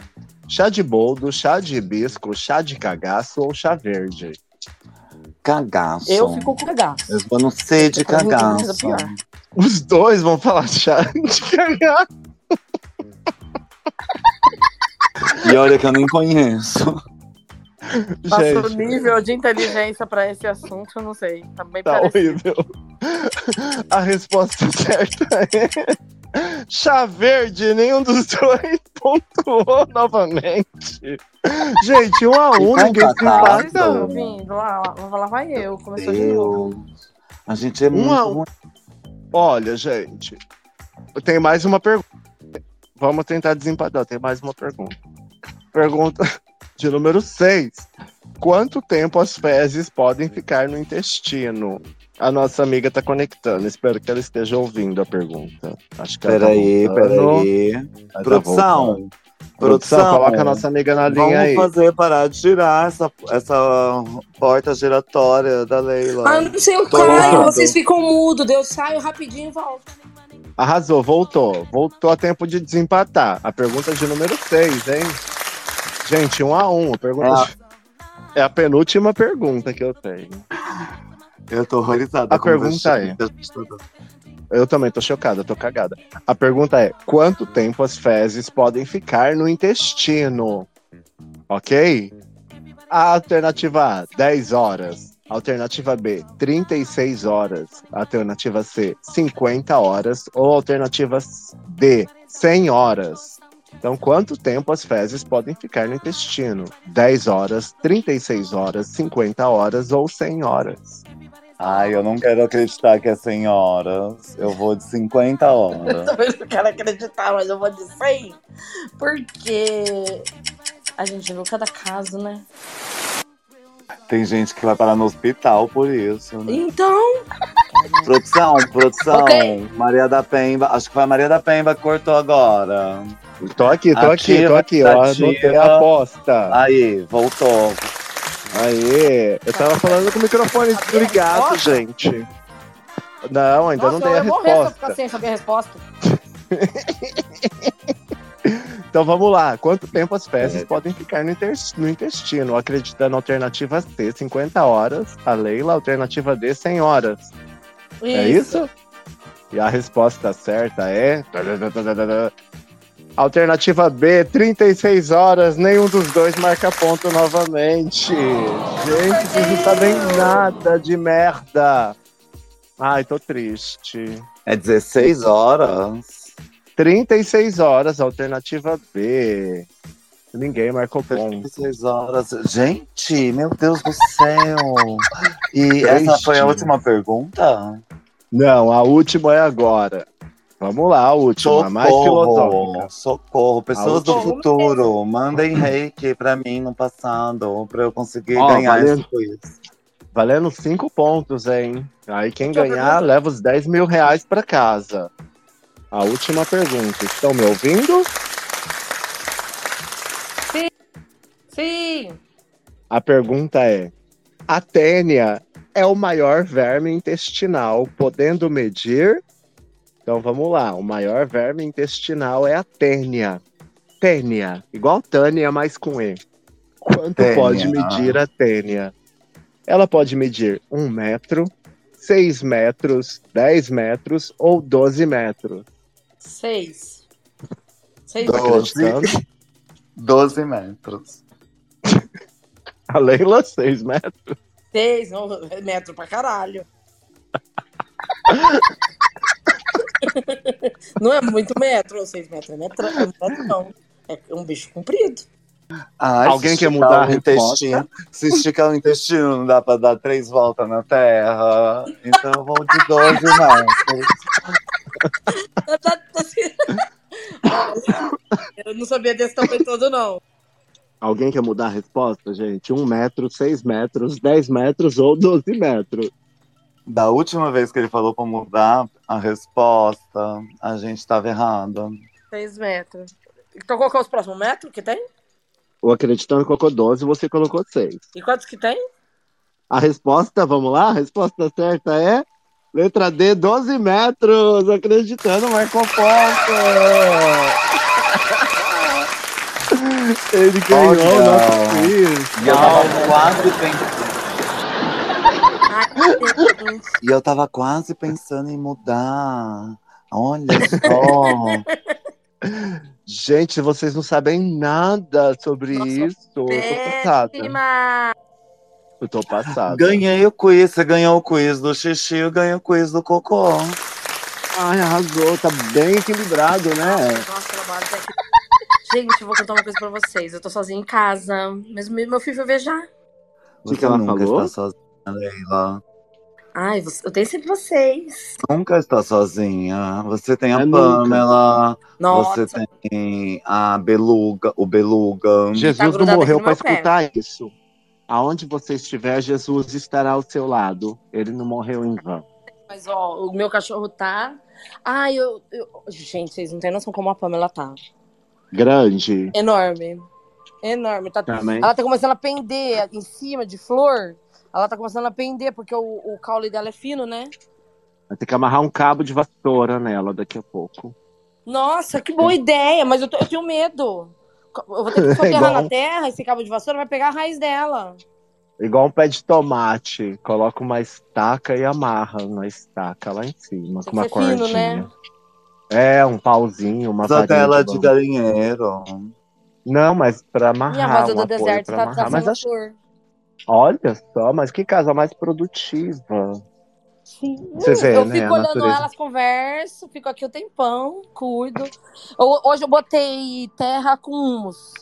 [0.50, 4.34] chá de boldo, chá de hibisco, chá de cagaço ou chá verde.
[5.42, 6.12] Cagaço.
[6.12, 7.06] Eu fico com cagaço.
[7.10, 8.88] Eu vou no C de cagaço.
[9.56, 12.08] Os dois vão falar chá de cagaço.
[15.52, 16.96] E olha que eu nem conheço.
[18.30, 21.44] Passa o Gente, nível de inteligência pra esse assunto, eu não sei.
[21.56, 22.18] Tá bem tá parecido.
[22.18, 22.56] horrível.
[23.90, 26.16] A resposta certa é
[26.68, 31.18] Chá verde, nenhum dos dois pontuou novamente.
[31.84, 33.62] Gente, um a um, Então ninguém tá, se tá.
[33.62, 34.54] Empata.
[34.54, 35.78] Lá, lá, lá vai eu.
[35.78, 36.74] Começou de novo.
[36.76, 37.14] Deus.
[37.48, 38.44] A gente é muito Um a um.
[39.32, 40.38] Olha, gente,
[41.24, 42.10] tem mais uma pergunta.
[42.98, 44.06] Vamos tentar desempatar.
[44.06, 44.96] Tem mais uma pergunta.
[45.76, 46.24] Pergunta
[46.80, 47.70] de número 6.
[48.40, 51.82] Quanto tempo as fezes podem ficar no intestino?
[52.18, 53.68] A nossa amiga tá conectando.
[53.68, 55.78] Espero que ela esteja ouvindo a pergunta.
[56.00, 57.72] Acho que ela tá Peraí, peraí.
[57.74, 59.10] Ela tá Produção.
[59.58, 61.56] Produção, coloca a nossa amiga na linha Vamos aí.
[61.56, 64.04] fazer parar de girar essa, essa
[64.38, 66.30] porta giratória da Leila.
[66.30, 67.46] Ah, não sei, eu Tô caio, errado.
[67.46, 69.94] vocês ficam mudos, eu saio rapidinho e volto.
[70.58, 71.66] Arrasou, voltou.
[71.72, 73.40] Voltou a tempo de desempatar.
[73.44, 75.35] A pergunta de número 6, hein?
[76.08, 76.92] Gente, um a um.
[76.94, 77.50] Pergunta É a-
[78.36, 80.30] É a penúltima pergunta que eu tenho.
[81.50, 82.36] Eu tô horrorizada.
[82.36, 83.16] A pergunta é-
[84.52, 85.96] Eu também tô chocada, tô cagada.
[86.28, 90.68] A pergunta é: quanto tempo as fezes podem ficar no intestino?
[91.50, 92.12] Ok?
[92.90, 95.16] A alternativa A, 10 horas.
[95.28, 97.84] Alternativa B, 36 horas.
[97.92, 100.26] Alternativa C, 50 horas.
[100.36, 101.18] Ou alternativa
[101.70, 103.40] D, 100 horas.
[103.78, 106.66] Então, quanto tempo as fezes podem ficar no intestino?
[106.88, 111.04] 10 horas, 36 horas, 50 horas ou 100 horas?
[111.58, 114.36] Ai, eu não quero acreditar que é 100 horas.
[114.38, 116.06] Eu vou de 50 horas.
[116.10, 118.36] Também não quero acreditar, mas eu vou de 100.
[118.98, 119.84] Porque
[120.98, 122.42] a gente viu cada caso, né?
[124.10, 126.38] Tem gente que vai parar no hospital por isso.
[126.40, 126.54] Né?
[126.54, 127.24] Então,
[128.04, 129.22] Produção, produção.
[129.22, 129.70] Ok.
[129.76, 130.68] Maria da Pemba.
[130.68, 133.04] Acho que foi a Maria da Pemba que cortou agora.
[133.56, 134.84] Tô aqui, tô aqui, tô Ativa, aqui.
[134.84, 136.50] Ó, anotei a aposta.
[136.56, 137.74] Aí, voltou.
[138.64, 142.26] Aê, eu tava falando com o microfone desligado, gente.
[143.30, 144.74] Não, ainda Nossa, não eu tem a morrer eu resposta.
[144.76, 145.72] ficar sem saber a resposta.
[148.90, 149.58] Então vamos lá.
[149.58, 152.56] Quanto tempo as fezes podem ficar no, inter- no intestino?
[152.56, 155.18] Acreditando alternativa C, 50 horas.
[155.26, 157.20] A Leila, alternativa D, 100 horas.
[158.02, 158.70] É isso?
[159.52, 161.26] E a resposta certa é.
[163.16, 165.56] Alternativa B, 36 horas.
[165.56, 168.14] Nenhum dos dois marca ponto novamente.
[168.14, 171.96] Gente, vocês não sabem nada de merda.
[172.78, 174.22] Ai, tô triste.
[174.46, 176.34] É 16 horas.
[176.76, 179.66] 36 horas, alternativa B.
[180.34, 181.30] Ninguém marcou ponto.
[181.30, 182.30] 36 horas.
[182.50, 184.98] Gente, meu Deus do céu.
[185.54, 185.88] E Triste.
[185.88, 187.82] essa foi a última pergunta?
[188.30, 190.06] Não, a última é agora.
[190.60, 192.90] Vamos lá, a última, a mais filosófica.
[192.90, 193.62] Socorro, socorro.
[193.62, 199.02] Pessoas do futuro, mandem reiki pra mim no passado, pra eu conseguir Ó, ganhar valendo.
[199.02, 199.60] esse quiz.
[200.14, 201.86] Valendo 5 pontos, hein?
[202.08, 203.00] Aí quem ganhar pergunta.
[203.02, 205.12] leva os 10 mil reais pra casa.
[205.92, 207.04] A última pergunta.
[207.04, 208.04] Estão me ouvindo?
[211.50, 212.12] Sim.
[212.90, 213.92] A pergunta é:
[214.48, 215.42] a tênia
[215.74, 219.22] é o maior verme intestinal, podendo medir?
[220.06, 220.72] Então vamos lá.
[220.76, 223.42] O maior verme intestinal é a tênia.
[224.00, 226.14] Tênia, igual Tânia, mas com E.
[226.80, 227.34] Quanto Tênia.
[227.34, 228.94] pode medir a tênia?
[229.66, 231.46] Ela pode medir 1 metro,
[231.94, 235.66] 6 metros, 10 metros ou 12 metros.
[236.20, 237.08] Seis.
[238.06, 238.28] Seis.
[238.28, 238.86] Doze.
[238.86, 239.28] Acreditando?
[239.98, 241.24] 12 metros.
[242.88, 244.38] A Leila, 6 metros.
[244.72, 245.10] Seis.
[245.10, 246.64] Não, é metro pra caralho.
[251.02, 252.50] não é muito metro, ou seis metros.
[252.50, 253.74] É metro, é metro não.
[254.08, 255.24] É um bicho comprido.
[255.98, 260.30] Ai, Alguém quer mudar o intestino, Se esticar o intestino, não dá pra dar três
[260.30, 261.86] voltas na Terra.
[262.04, 264.06] Então eu vou de 12 metros.
[268.64, 270.22] Eu não sabia desse tamanho todo, não.
[271.00, 272.72] Alguém quer mudar a resposta, gente?
[272.72, 276.10] 1 metro, 6 metros, 10 metros ou 12 metros.
[276.86, 281.92] Da última vez que ele falou pra mudar a resposta, a gente tava errado.
[282.30, 283.16] Seis metros.
[283.56, 285.04] Então qual que é os próximos metros que tem?
[285.82, 287.96] O Acreditando colocou 12, você colocou 6.
[288.16, 288.78] E quantos que tem?
[289.70, 290.90] A resposta, vamos lá?
[290.90, 292.24] A resposta certa é
[292.74, 294.70] letra D, 12 metros.
[294.70, 296.06] Acreditando, marcou ponto.
[300.34, 302.44] Ele ganhou o nosso quiz.
[302.44, 303.95] E eu tava quase pensando.
[305.76, 305.86] Ai.
[307.04, 309.78] E eu tava quase pensando em mudar.
[310.12, 311.64] Olha só.
[313.06, 316.18] Gente, vocês não sabem nada sobre Nossa, isso.
[316.36, 317.32] Eu tô passada.
[319.02, 319.76] Eu tô passada.
[319.76, 320.72] Ganhei o quiz.
[320.72, 323.50] Você ganhou o quiz do xixi, eu ganhei o quiz do cocô.
[324.58, 326.96] Ai, arrasou, tá bem equilibrado, né?
[327.28, 328.08] Nossa, trabalho tá aqui.
[328.94, 330.34] Gente, eu vou contar uma coisa pra vocês.
[330.34, 331.36] Eu tô sozinha em casa.
[331.74, 332.88] Mas meu filho foi viajar.
[333.64, 334.44] O que que ela falou?
[334.44, 335.84] está sozinha, Leila.
[336.58, 338.38] Ai, eu tenho sempre vocês.
[338.50, 340.02] Nunca está sozinha.
[340.06, 340.66] Você tem a É.
[340.66, 345.54] Pamela, Nossa, você tem a Beluga, o Beluga.
[345.54, 346.52] Jesus não grudado morreu pé.
[346.54, 347.52] escutar isso.
[348.08, 350.98] Aonde você estiver, Jesus estará ao seu lado.
[351.12, 352.26] Ele não morreu em vão.
[352.70, 354.36] mas ó, o meu cachorro tá.
[354.84, 357.74] Ai, eu, eu- Gente, vocês não têm noção como a Pamela tá.
[358.54, 360.00] Grande Enorme.
[360.64, 361.12] Enorme.
[361.12, 361.22] Tá...
[361.22, 361.58] também.
[361.58, 364.16] Ela tá começando a pender em cima de flor.
[364.56, 367.26] Ela tá começando a pender, porque o, o caule dela é fino, né?
[368.08, 370.96] Vai ter que amarrar um cabo de vassoura nela daqui a pouco.
[371.46, 374.10] Nossa, que boa ideia, mas eu, tô- eu tenho medo.
[374.58, 375.64] Eu vou ter que soterrar Igual.
[375.64, 377.98] na terra, esse cabo de vassoura vai pegar a raiz dela.
[378.58, 380.18] Igual um pé de tomate.
[380.24, 384.38] Coloca uma estaca e amarra na estaca lá em cima, Tem com uma ser fino,
[384.40, 384.76] cordinha.
[384.78, 384.88] né?
[385.70, 388.84] É, um pauzinho, uma Usa varinha tela de de galinheiro.
[389.66, 390.76] Não, mas pra amarrar.
[390.76, 392.10] Minha rosa um do deserto tá amarrar.
[392.12, 392.44] Mas acho...
[392.44, 392.74] flor.
[393.48, 396.32] Olha só, mas que casa mais produtiva.
[397.04, 397.36] Sim.
[397.54, 398.16] Você vê, eu né?
[398.16, 398.78] fico olhando natureza.
[398.78, 401.64] elas, converso, fico aqui o tempão, cuido.
[402.18, 404.74] Hoje eu botei terra com humus.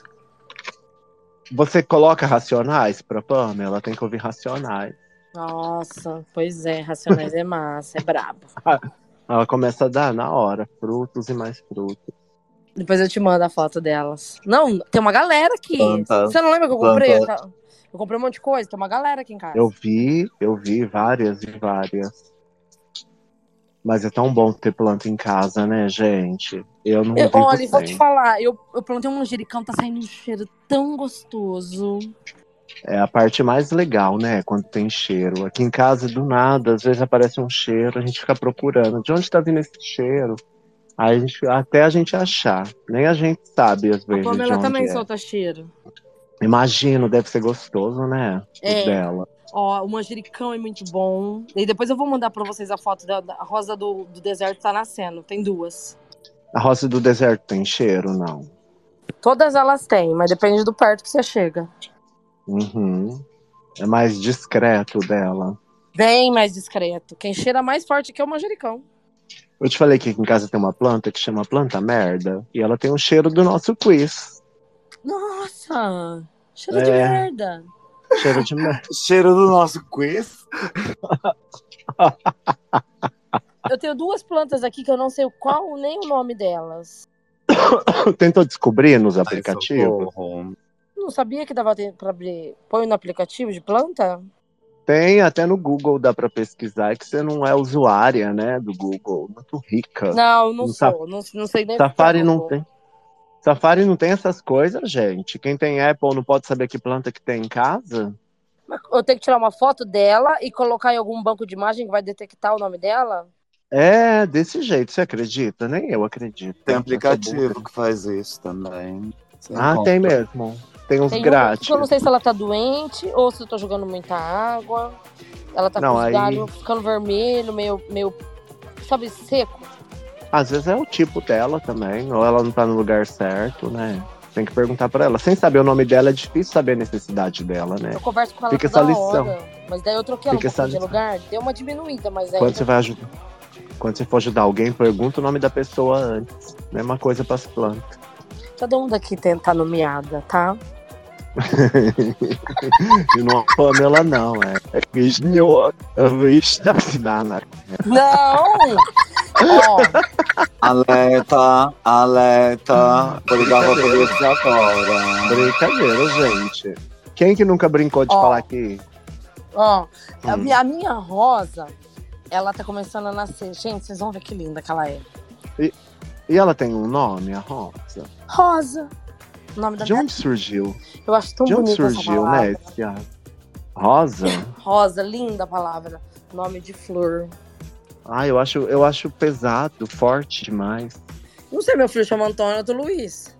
[1.51, 3.71] Você coloca racionais pra Pamela?
[3.71, 4.95] Ela tem que ouvir racionais.
[5.35, 8.41] Nossa, pois é, Racionais é massa, é brabo.
[9.27, 12.13] Ela começa a dar na hora, frutos e mais frutos.
[12.75, 14.39] Depois eu te mando a foto delas.
[14.45, 15.77] Não, tem uma galera aqui.
[15.77, 16.25] Planta.
[16.27, 17.17] Você não lembra que eu comprei?
[17.17, 17.49] Planta.
[17.93, 19.55] Eu, comprei um monte de coisa, tem uma galera aqui em casa.
[19.57, 22.33] Eu vi, eu vi várias e várias.
[23.83, 26.65] Mas é tão bom ter planta em casa, né, gente?
[26.83, 27.97] Eu não Eu- olha, vou te sem.
[27.97, 31.99] falar, eu, eu plantei um manjericão, tá saindo um cheiro tão gostoso.
[32.87, 34.41] É a parte mais legal, né?
[34.43, 35.45] Quando tem cheiro.
[35.45, 39.03] Aqui em casa, do nada, às vezes aparece um cheiro, a gente fica procurando.
[39.03, 40.35] De onde tá vindo esse cheiro?
[40.97, 42.67] Aí a gente, até a gente achar.
[42.89, 44.87] Nem a gente sabe, às A vezes, de Pamela onde também é.
[44.87, 45.69] solta cheiro.
[46.41, 48.41] Imagino, deve ser gostoso, né?
[48.63, 48.85] O É.
[48.85, 49.27] dela.
[49.53, 51.43] Ó, o manjericão é muito bom.
[51.55, 54.59] E depois eu vou mandar pra vocês a foto da, da rosa do, do deserto
[54.61, 55.21] tá nascendo.
[55.21, 55.97] Tem duas.
[56.55, 58.49] A roça do deserto tem cheiro, não?
[59.21, 61.69] Todas elas têm, mas depende do perto que você chega.
[62.47, 63.23] Uhum.
[63.79, 65.57] É mais discreto dela.
[65.95, 67.15] Bem mais discreto.
[67.15, 68.81] Quem cheira mais forte que é o manjericão.
[69.61, 72.45] Eu te falei que aqui em casa tem uma planta que chama planta merda.
[72.53, 74.32] E ela tem o cheiro do nosso quiz.
[75.03, 76.23] Nossa!
[76.55, 77.09] Cheiro de É.
[77.09, 77.63] merda.
[78.21, 78.81] Cheiro de merda.
[78.93, 80.45] Cheiro do nosso quiz.
[83.69, 87.07] Eu tenho duas plantas aqui que eu não sei qual nem o nome delas.
[88.17, 90.05] Tentou descobrir nos Ai, aplicativos?
[90.05, 90.55] socorro.
[90.95, 92.55] Não sabia que dava tempo pra abrir.
[92.69, 94.21] Põe no aplicativo de planta?
[94.85, 98.73] Tem, até no Google dá pra pesquisar, é que você não é usuária, né, do
[98.73, 99.29] Google.
[99.33, 100.13] Muito rica.
[100.13, 101.07] Não, não No sou.
[101.07, 101.77] Não, não sei nem.
[101.77, 102.65] Safari o que é não tem.
[103.43, 105.37] Safari não tem essas coisas, gente.
[105.37, 108.13] Quem tem Apple não pode saber que planta que tem em casa?
[108.91, 111.91] Eu tenho que tirar uma foto dela e colocar em algum banco de imagem que
[111.91, 113.27] vai detectar o nome dela?
[113.69, 115.67] É, desse jeito, você acredita?
[115.67, 116.57] Nem eu acredito.
[116.63, 119.13] Tem aplicativo que faz isso também.
[119.39, 119.91] Você Ah, encontra.
[119.91, 120.57] tem mesmo.
[120.87, 121.67] Tem uns Tem um grátis.
[121.67, 124.93] que eu não sei se ela tá doente ou se eu tô jogando muita água.
[125.53, 128.13] Ela tá Não, com os aí- galhos ficando vermelho, meio, meio.
[128.87, 129.59] Sabe, seco?
[130.33, 134.01] Às vezes é o tipo dela também, ou ela não tá no lugar certo, né?
[134.33, 135.19] Tem que perguntar pra ela.
[135.19, 137.91] Sem saber o nome dela, é difícil saber a necessidade dela, né?
[137.93, 139.27] Eu converso com ela Fica toda essa lição.
[139.27, 139.39] hora.
[139.69, 141.19] Mas daí eu troquei ela um Fica essa pouquinho de lugar.
[141.29, 142.57] Deu uma diminuída, mas Quando ainda.
[142.57, 143.07] você vai ajudar.
[143.77, 146.55] Quando você for ajudar alguém, pergunta o nome da pessoa antes.
[146.71, 147.99] Mesma coisa pras plantas.
[148.57, 150.57] Todo mundo aqui tá nomeada, tá?
[153.17, 154.53] E não é Pamela, não, é.
[154.77, 155.73] É Cristiano.
[155.95, 157.23] Não,
[157.85, 158.75] Não!
[159.41, 159.77] Ó,
[160.61, 163.21] Alerta, alerta.
[163.25, 165.27] Pra polícia agora.
[165.35, 166.75] Brincadeira, gente.
[167.15, 168.21] Quem que nunca brincou de Ó.
[168.21, 168.79] falar que.
[169.53, 169.85] ó.
[170.23, 170.37] A, Hum.
[170.37, 171.67] minha, a minha rosa,
[172.29, 173.53] ela tá começando a nascer.
[173.53, 174.99] Gente, vocês vão ver que linda que ela é.
[176.29, 178.05] E ela tem um nome, a Rosa?
[178.29, 178.87] Rosa.
[179.55, 180.03] O nome da De minha.
[180.03, 180.73] onde surgiu?
[181.05, 182.55] Eu acho tão De onde bonita essa surgiu, né?
[183.75, 184.25] Rosa?
[184.59, 186.01] Rosa, linda a palavra.
[186.33, 187.27] Nome de flor.
[188.05, 191.01] Ah, eu acho, eu acho pesado, forte demais.
[191.51, 193.35] Não sei, meu filho chama Antônio, eu tô Luiz.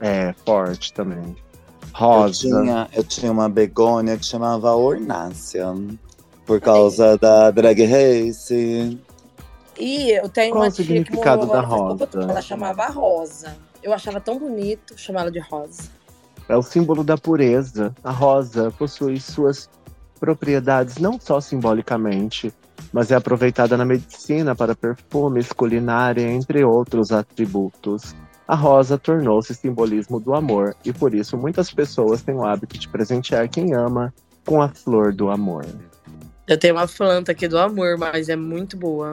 [0.00, 1.36] É, forte também.
[1.82, 2.40] Eu Rosa.
[2.40, 5.66] tinha, eu tinha uma begônia que chamava Ornácia.
[6.44, 8.98] Por causa da Drag Race.
[9.78, 12.08] E eu tenho Qual uma o significado da rosa?
[12.14, 13.56] Ela chamava Rosa.
[13.82, 15.84] Eu achava tão bonito chamar ela de Rosa.
[16.48, 17.94] É o símbolo da pureza.
[18.02, 19.70] A rosa possui suas
[20.20, 22.52] propriedades não só simbolicamente,
[22.92, 28.14] mas é aproveitada na medicina para perfumes, culinária, entre outros atributos.
[28.46, 32.88] A rosa tornou-se simbolismo do amor e por isso muitas pessoas têm o hábito de
[32.88, 34.12] presentear quem ama
[34.44, 35.64] com a flor do amor.
[36.46, 39.12] Eu tenho uma planta aqui do amor, mas é muito boa.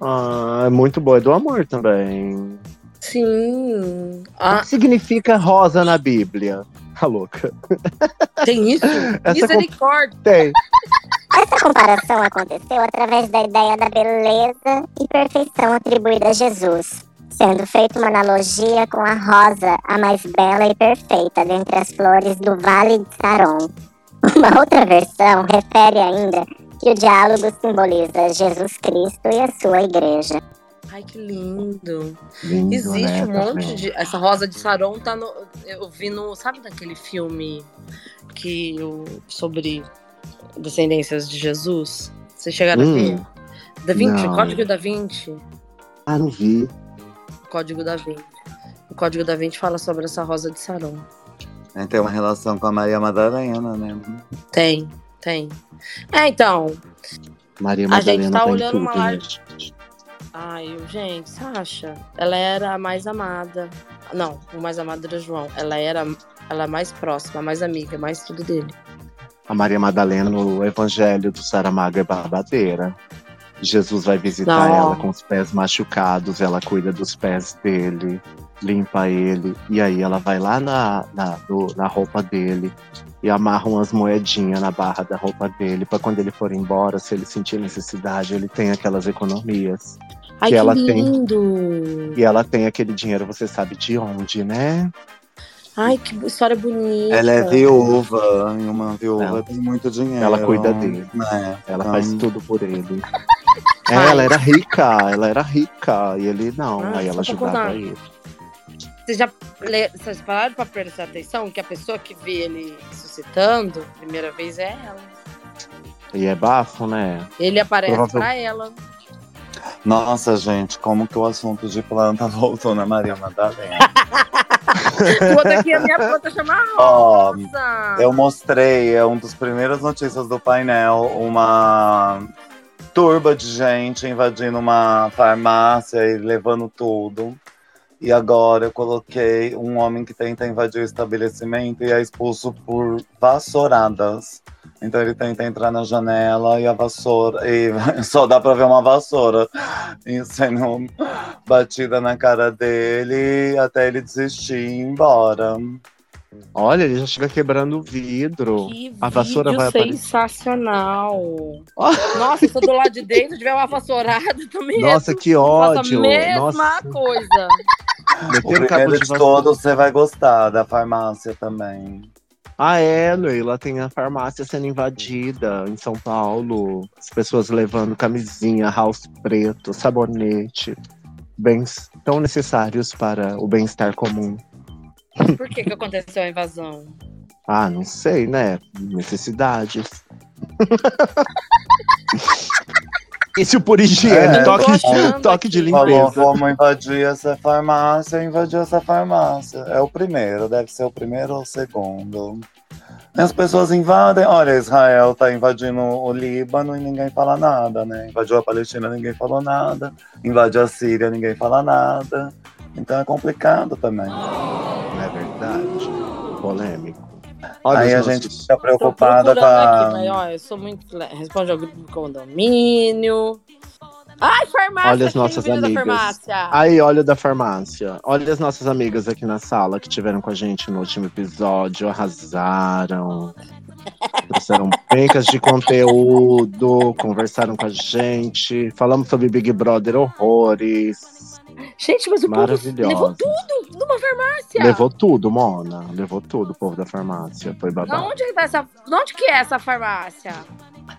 [0.00, 2.58] Ah, é muito boa, é do amor também.
[3.00, 3.74] Sim.
[3.74, 6.62] O Ah, que significa rosa na Bíblia?
[6.98, 7.52] Tá louca.
[8.44, 8.84] tem isso?
[9.24, 10.18] Essa Misericórdia.
[10.22, 10.52] Tem.
[11.34, 17.98] Essa comparação aconteceu através da ideia da beleza e perfeição atribuída a Jesus, sendo feita
[17.98, 22.98] uma analogia com a rosa, a mais bela e perfeita dentre as flores do Vale
[22.98, 23.68] de Saron.
[24.36, 26.46] Uma outra versão refere ainda
[26.78, 30.42] que o diálogo simboliza Jesus Cristo e a sua igreja.
[30.92, 32.16] Ai, que lindo.
[32.44, 33.46] Lindo, Existe né?
[33.46, 33.90] um monte de.
[33.92, 35.26] Essa rosa de Saron tá no.
[35.64, 36.36] Eu vi no.
[36.36, 37.64] Sabe naquele filme
[38.34, 39.82] que o sobre
[40.58, 42.12] descendências de Jesus?
[42.36, 43.86] Vocês chegaram Hum, a ver?
[43.86, 44.34] Da Vinci, não.
[44.34, 45.36] Código da Vinci.
[46.06, 46.68] Ah, não vi.
[47.50, 48.24] Código da Vinci.
[48.90, 50.96] O Código da Vinci fala sobre essa rosa de Saron.
[51.88, 53.98] Tem uma relação com a Maria Madalena, né?
[54.50, 54.88] Tem,
[55.20, 55.48] tem.
[56.12, 56.76] É, então.
[57.60, 58.98] Maria A gente Madalena tá tá olhando tudo, uma né?
[58.98, 59.72] live-
[60.34, 63.68] Ai, gente, Sasha, ela era a mais amada.
[64.14, 65.46] Não, o mais amado era João.
[65.56, 66.06] Ela era
[66.50, 68.72] ela é mais próxima, mais amiga, mais tudo dele.
[69.48, 72.94] A Maria Madalena no Evangelho do Saramago é babadeira.
[73.60, 74.74] Jesus vai visitar Não.
[74.74, 78.20] ela com os pés machucados, ela cuida dos pés dele,
[78.60, 82.72] limpa ele, e aí ela vai lá na, na, do- na roupa dele
[83.22, 87.14] e amarra umas moedinhas na barra da roupa dele, para quando ele for embora, se
[87.14, 89.96] ele sentir necessidade, ele tem aquelas economias.
[90.40, 91.04] Ai, Que que, ela tem.
[91.04, 92.14] lindo!
[92.16, 94.90] E ela tem aquele dinheiro, você sabe de onde, né?
[95.76, 97.14] Ai, que história bonita.
[97.16, 100.24] Ela é viúva, e uma viúva Ela- tem muito dinheiro.
[100.24, 101.08] ela cuida dele.
[101.32, 103.02] É, Ela então, faz tudo por ele.
[103.90, 107.94] É, ela era rica, ela era rica, e ele não, Ah, aí ela ajudava ele.
[109.04, 109.28] Vocês já
[109.60, 114.58] le- vocês pararam pra prestar atenção que a pessoa que vê ele ressuscitando, primeira vez
[114.58, 114.96] é ela.
[116.14, 117.26] E é bafo, né?
[117.38, 118.72] Ele aparece Provável- pra ela.
[119.84, 123.78] Nossa, gente, como que o assunto de planta voltou na Maria Madalena?
[125.58, 127.96] Aqui a minha planta chama Rosa.
[127.98, 132.20] Eu mostrei, é um dos primeiras notícias do painel, uma
[132.94, 137.34] turba de gente invadindo uma farmácia e levando tudo.
[138.02, 143.00] E agora eu coloquei um homem que tenta invadir o estabelecimento e é expulso por
[143.20, 144.42] vassouradas.
[144.82, 147.48] Então ele tenta entrar na janela e a vassoura.
[147.48, 147.70] E
[148.02, 149.48] só dá pra ver uma vassoura
[150.04, 150.88] e sendo
[151.46, 155.56] batida na cara dele até ele desistir e ir embora.
[156.54, 158.66] Olha, ele já chega quebrando o vidro.
[158.68, 159.98] Que A vassoura vídeo vai aparecer.
[159.98, 161.20] sensacional.
[162.18, 164.80] Nossa, se eu do lado de dentro tiver uma vassourada também.
[164.80, 165.98] Nossa, é que faço ódio!
[165.98, 167.48] a mesma Nossa, coisa.
[168.38, 172.02] O primeiro de todos você vai gostar da farmácia também.
[172.58, 176.88] Ah, é, Leila, tem a farmácia sendo invadida em São Paulo.
[176.96, 180.76] As pessoas levando camisinha, house preto, sabonete.
[181.36, 184.36] Bens tão necessários para o bem-estar comum.
[185.36, 186.86] Por que, que aconteceu a invasão?
[187.48, 188.58] Ah, não sei, né?
[188.78, 190.04] Necessidades.
[193.38, 194.64] Isso por higiene, É, toque,
[195.22, 195.70] toque de aqui.
[195.70, 196.10] Falou, limpeza.
[196.22, 199.58] vamos invadir essa farmácia, invadiu essa farmácia.
[199.68, 202.40] É o primeiro, deve ser o primeiro ou o segundo.
[203.16, 208.08] As pessoas invadem, olha, Israel tá invadindo o Líbano e ninguém fala nada, né?
[208.08, 209.92] Invadiu a Palestina, ninguém falou nada.
[210.24, 212.32] Invadiu a Síria, ninguém fala nada.
[212.76, 214.06] Então é complicado também.
[214.06, 216.40] É verdade.
[216.40, 216.91] Polêmico.
[217.64, 219.82] Olha Aí a nossos- gente fica preocupada com a...
[219.86, 220.98] aqui, mas ó, eu sou muito.
[220.98, 223.40] Responde ao grupo do condomínio.
[224.20, 224.90] Ai, farmácia!
[224.92, 225.72] Olha as nossas amigas.
[225.74, 226.48] farmácia.
[226.52, 227.98] Aí, olha da farmácia.
[228.04, 231.88] Olha as nossas amigas aqui na sala que tiveram com a gente no último episódio,
[231.88, 233.34] arrasaram.
[234.28, 241.31] Trouxeram pencas de conteúdo, conversaram com a gente, falamos sobre Big Brother horrores.
[241.78, 244.62] Gente, mas o povo levou tudo numa farmácia.
[244.62, 245.86] Levou tudo, Mona.
[245.92, 247.56] Levou tudo o povo da farmácia.
[247.58, 248.04] Foi babado.
[248.04, 248.62] onde, que tá essa...
[248.86, 250.32] de onde que é essa farmácia?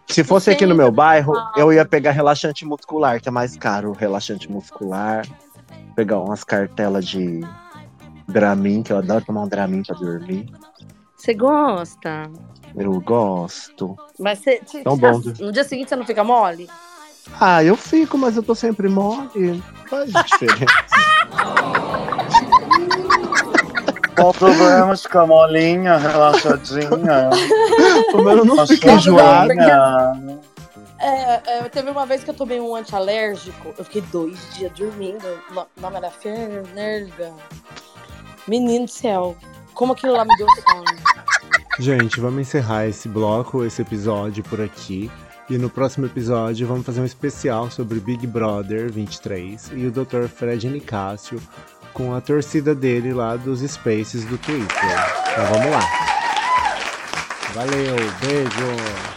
[0.07, 3.91] Se fosse aqui no meu bairro, eu ia pegar relaxante muscular, que é mais caro.
[3.94, 5.26] Relaxante muscular.
[5.95, 7.41] Pegar umas cartelas de
[8.27, 10.52] Dramin, que eu adoro tomar um Dramin pra dormir.
[11.15, 12.30] Você gosta?
[12.76, 13.95] Eu gosto.
[14.19, 16.68] Mas você, você- Tão bom, no dia seguinte você não fica mole?
[17.39, 19.63] Ah, eu fico, mas eu tô sempre mole.
[19.89, 20.65] Faz diferença.
[24.15, 26.89] Qual o problema de ficar molinha, relaxadinha?
[28.13, 28.95] o meu não fica Achadinha?
[28.97, 30.39] enjoado.
[30.99, 35.25] É, é, teve uma vez que eu tomei um antialérgico, eu fiquei dois dias dormindo.
[35.51, 37.33] O nome era Fernerga.
[38.47, 39.35] Menino do céu,
[39.73, 40.85] como aquilo lá me deu sono.
[41.79, 45.11] Gente, vamos encerrar esse bloco, esse episódio por aqui.
[45.49, 50.28] E no próximo episódio vamos fazer um especial sobre Big Brother 23 e o Dr.
[50.28, 51.41] Fred Nicásio
[51.94, 54.68] com a torcida dele lá dos Spaces do Twitter.
[55.32, 55.82] Então vamos lá.
[57.53, 59.12] Valeu, beijo!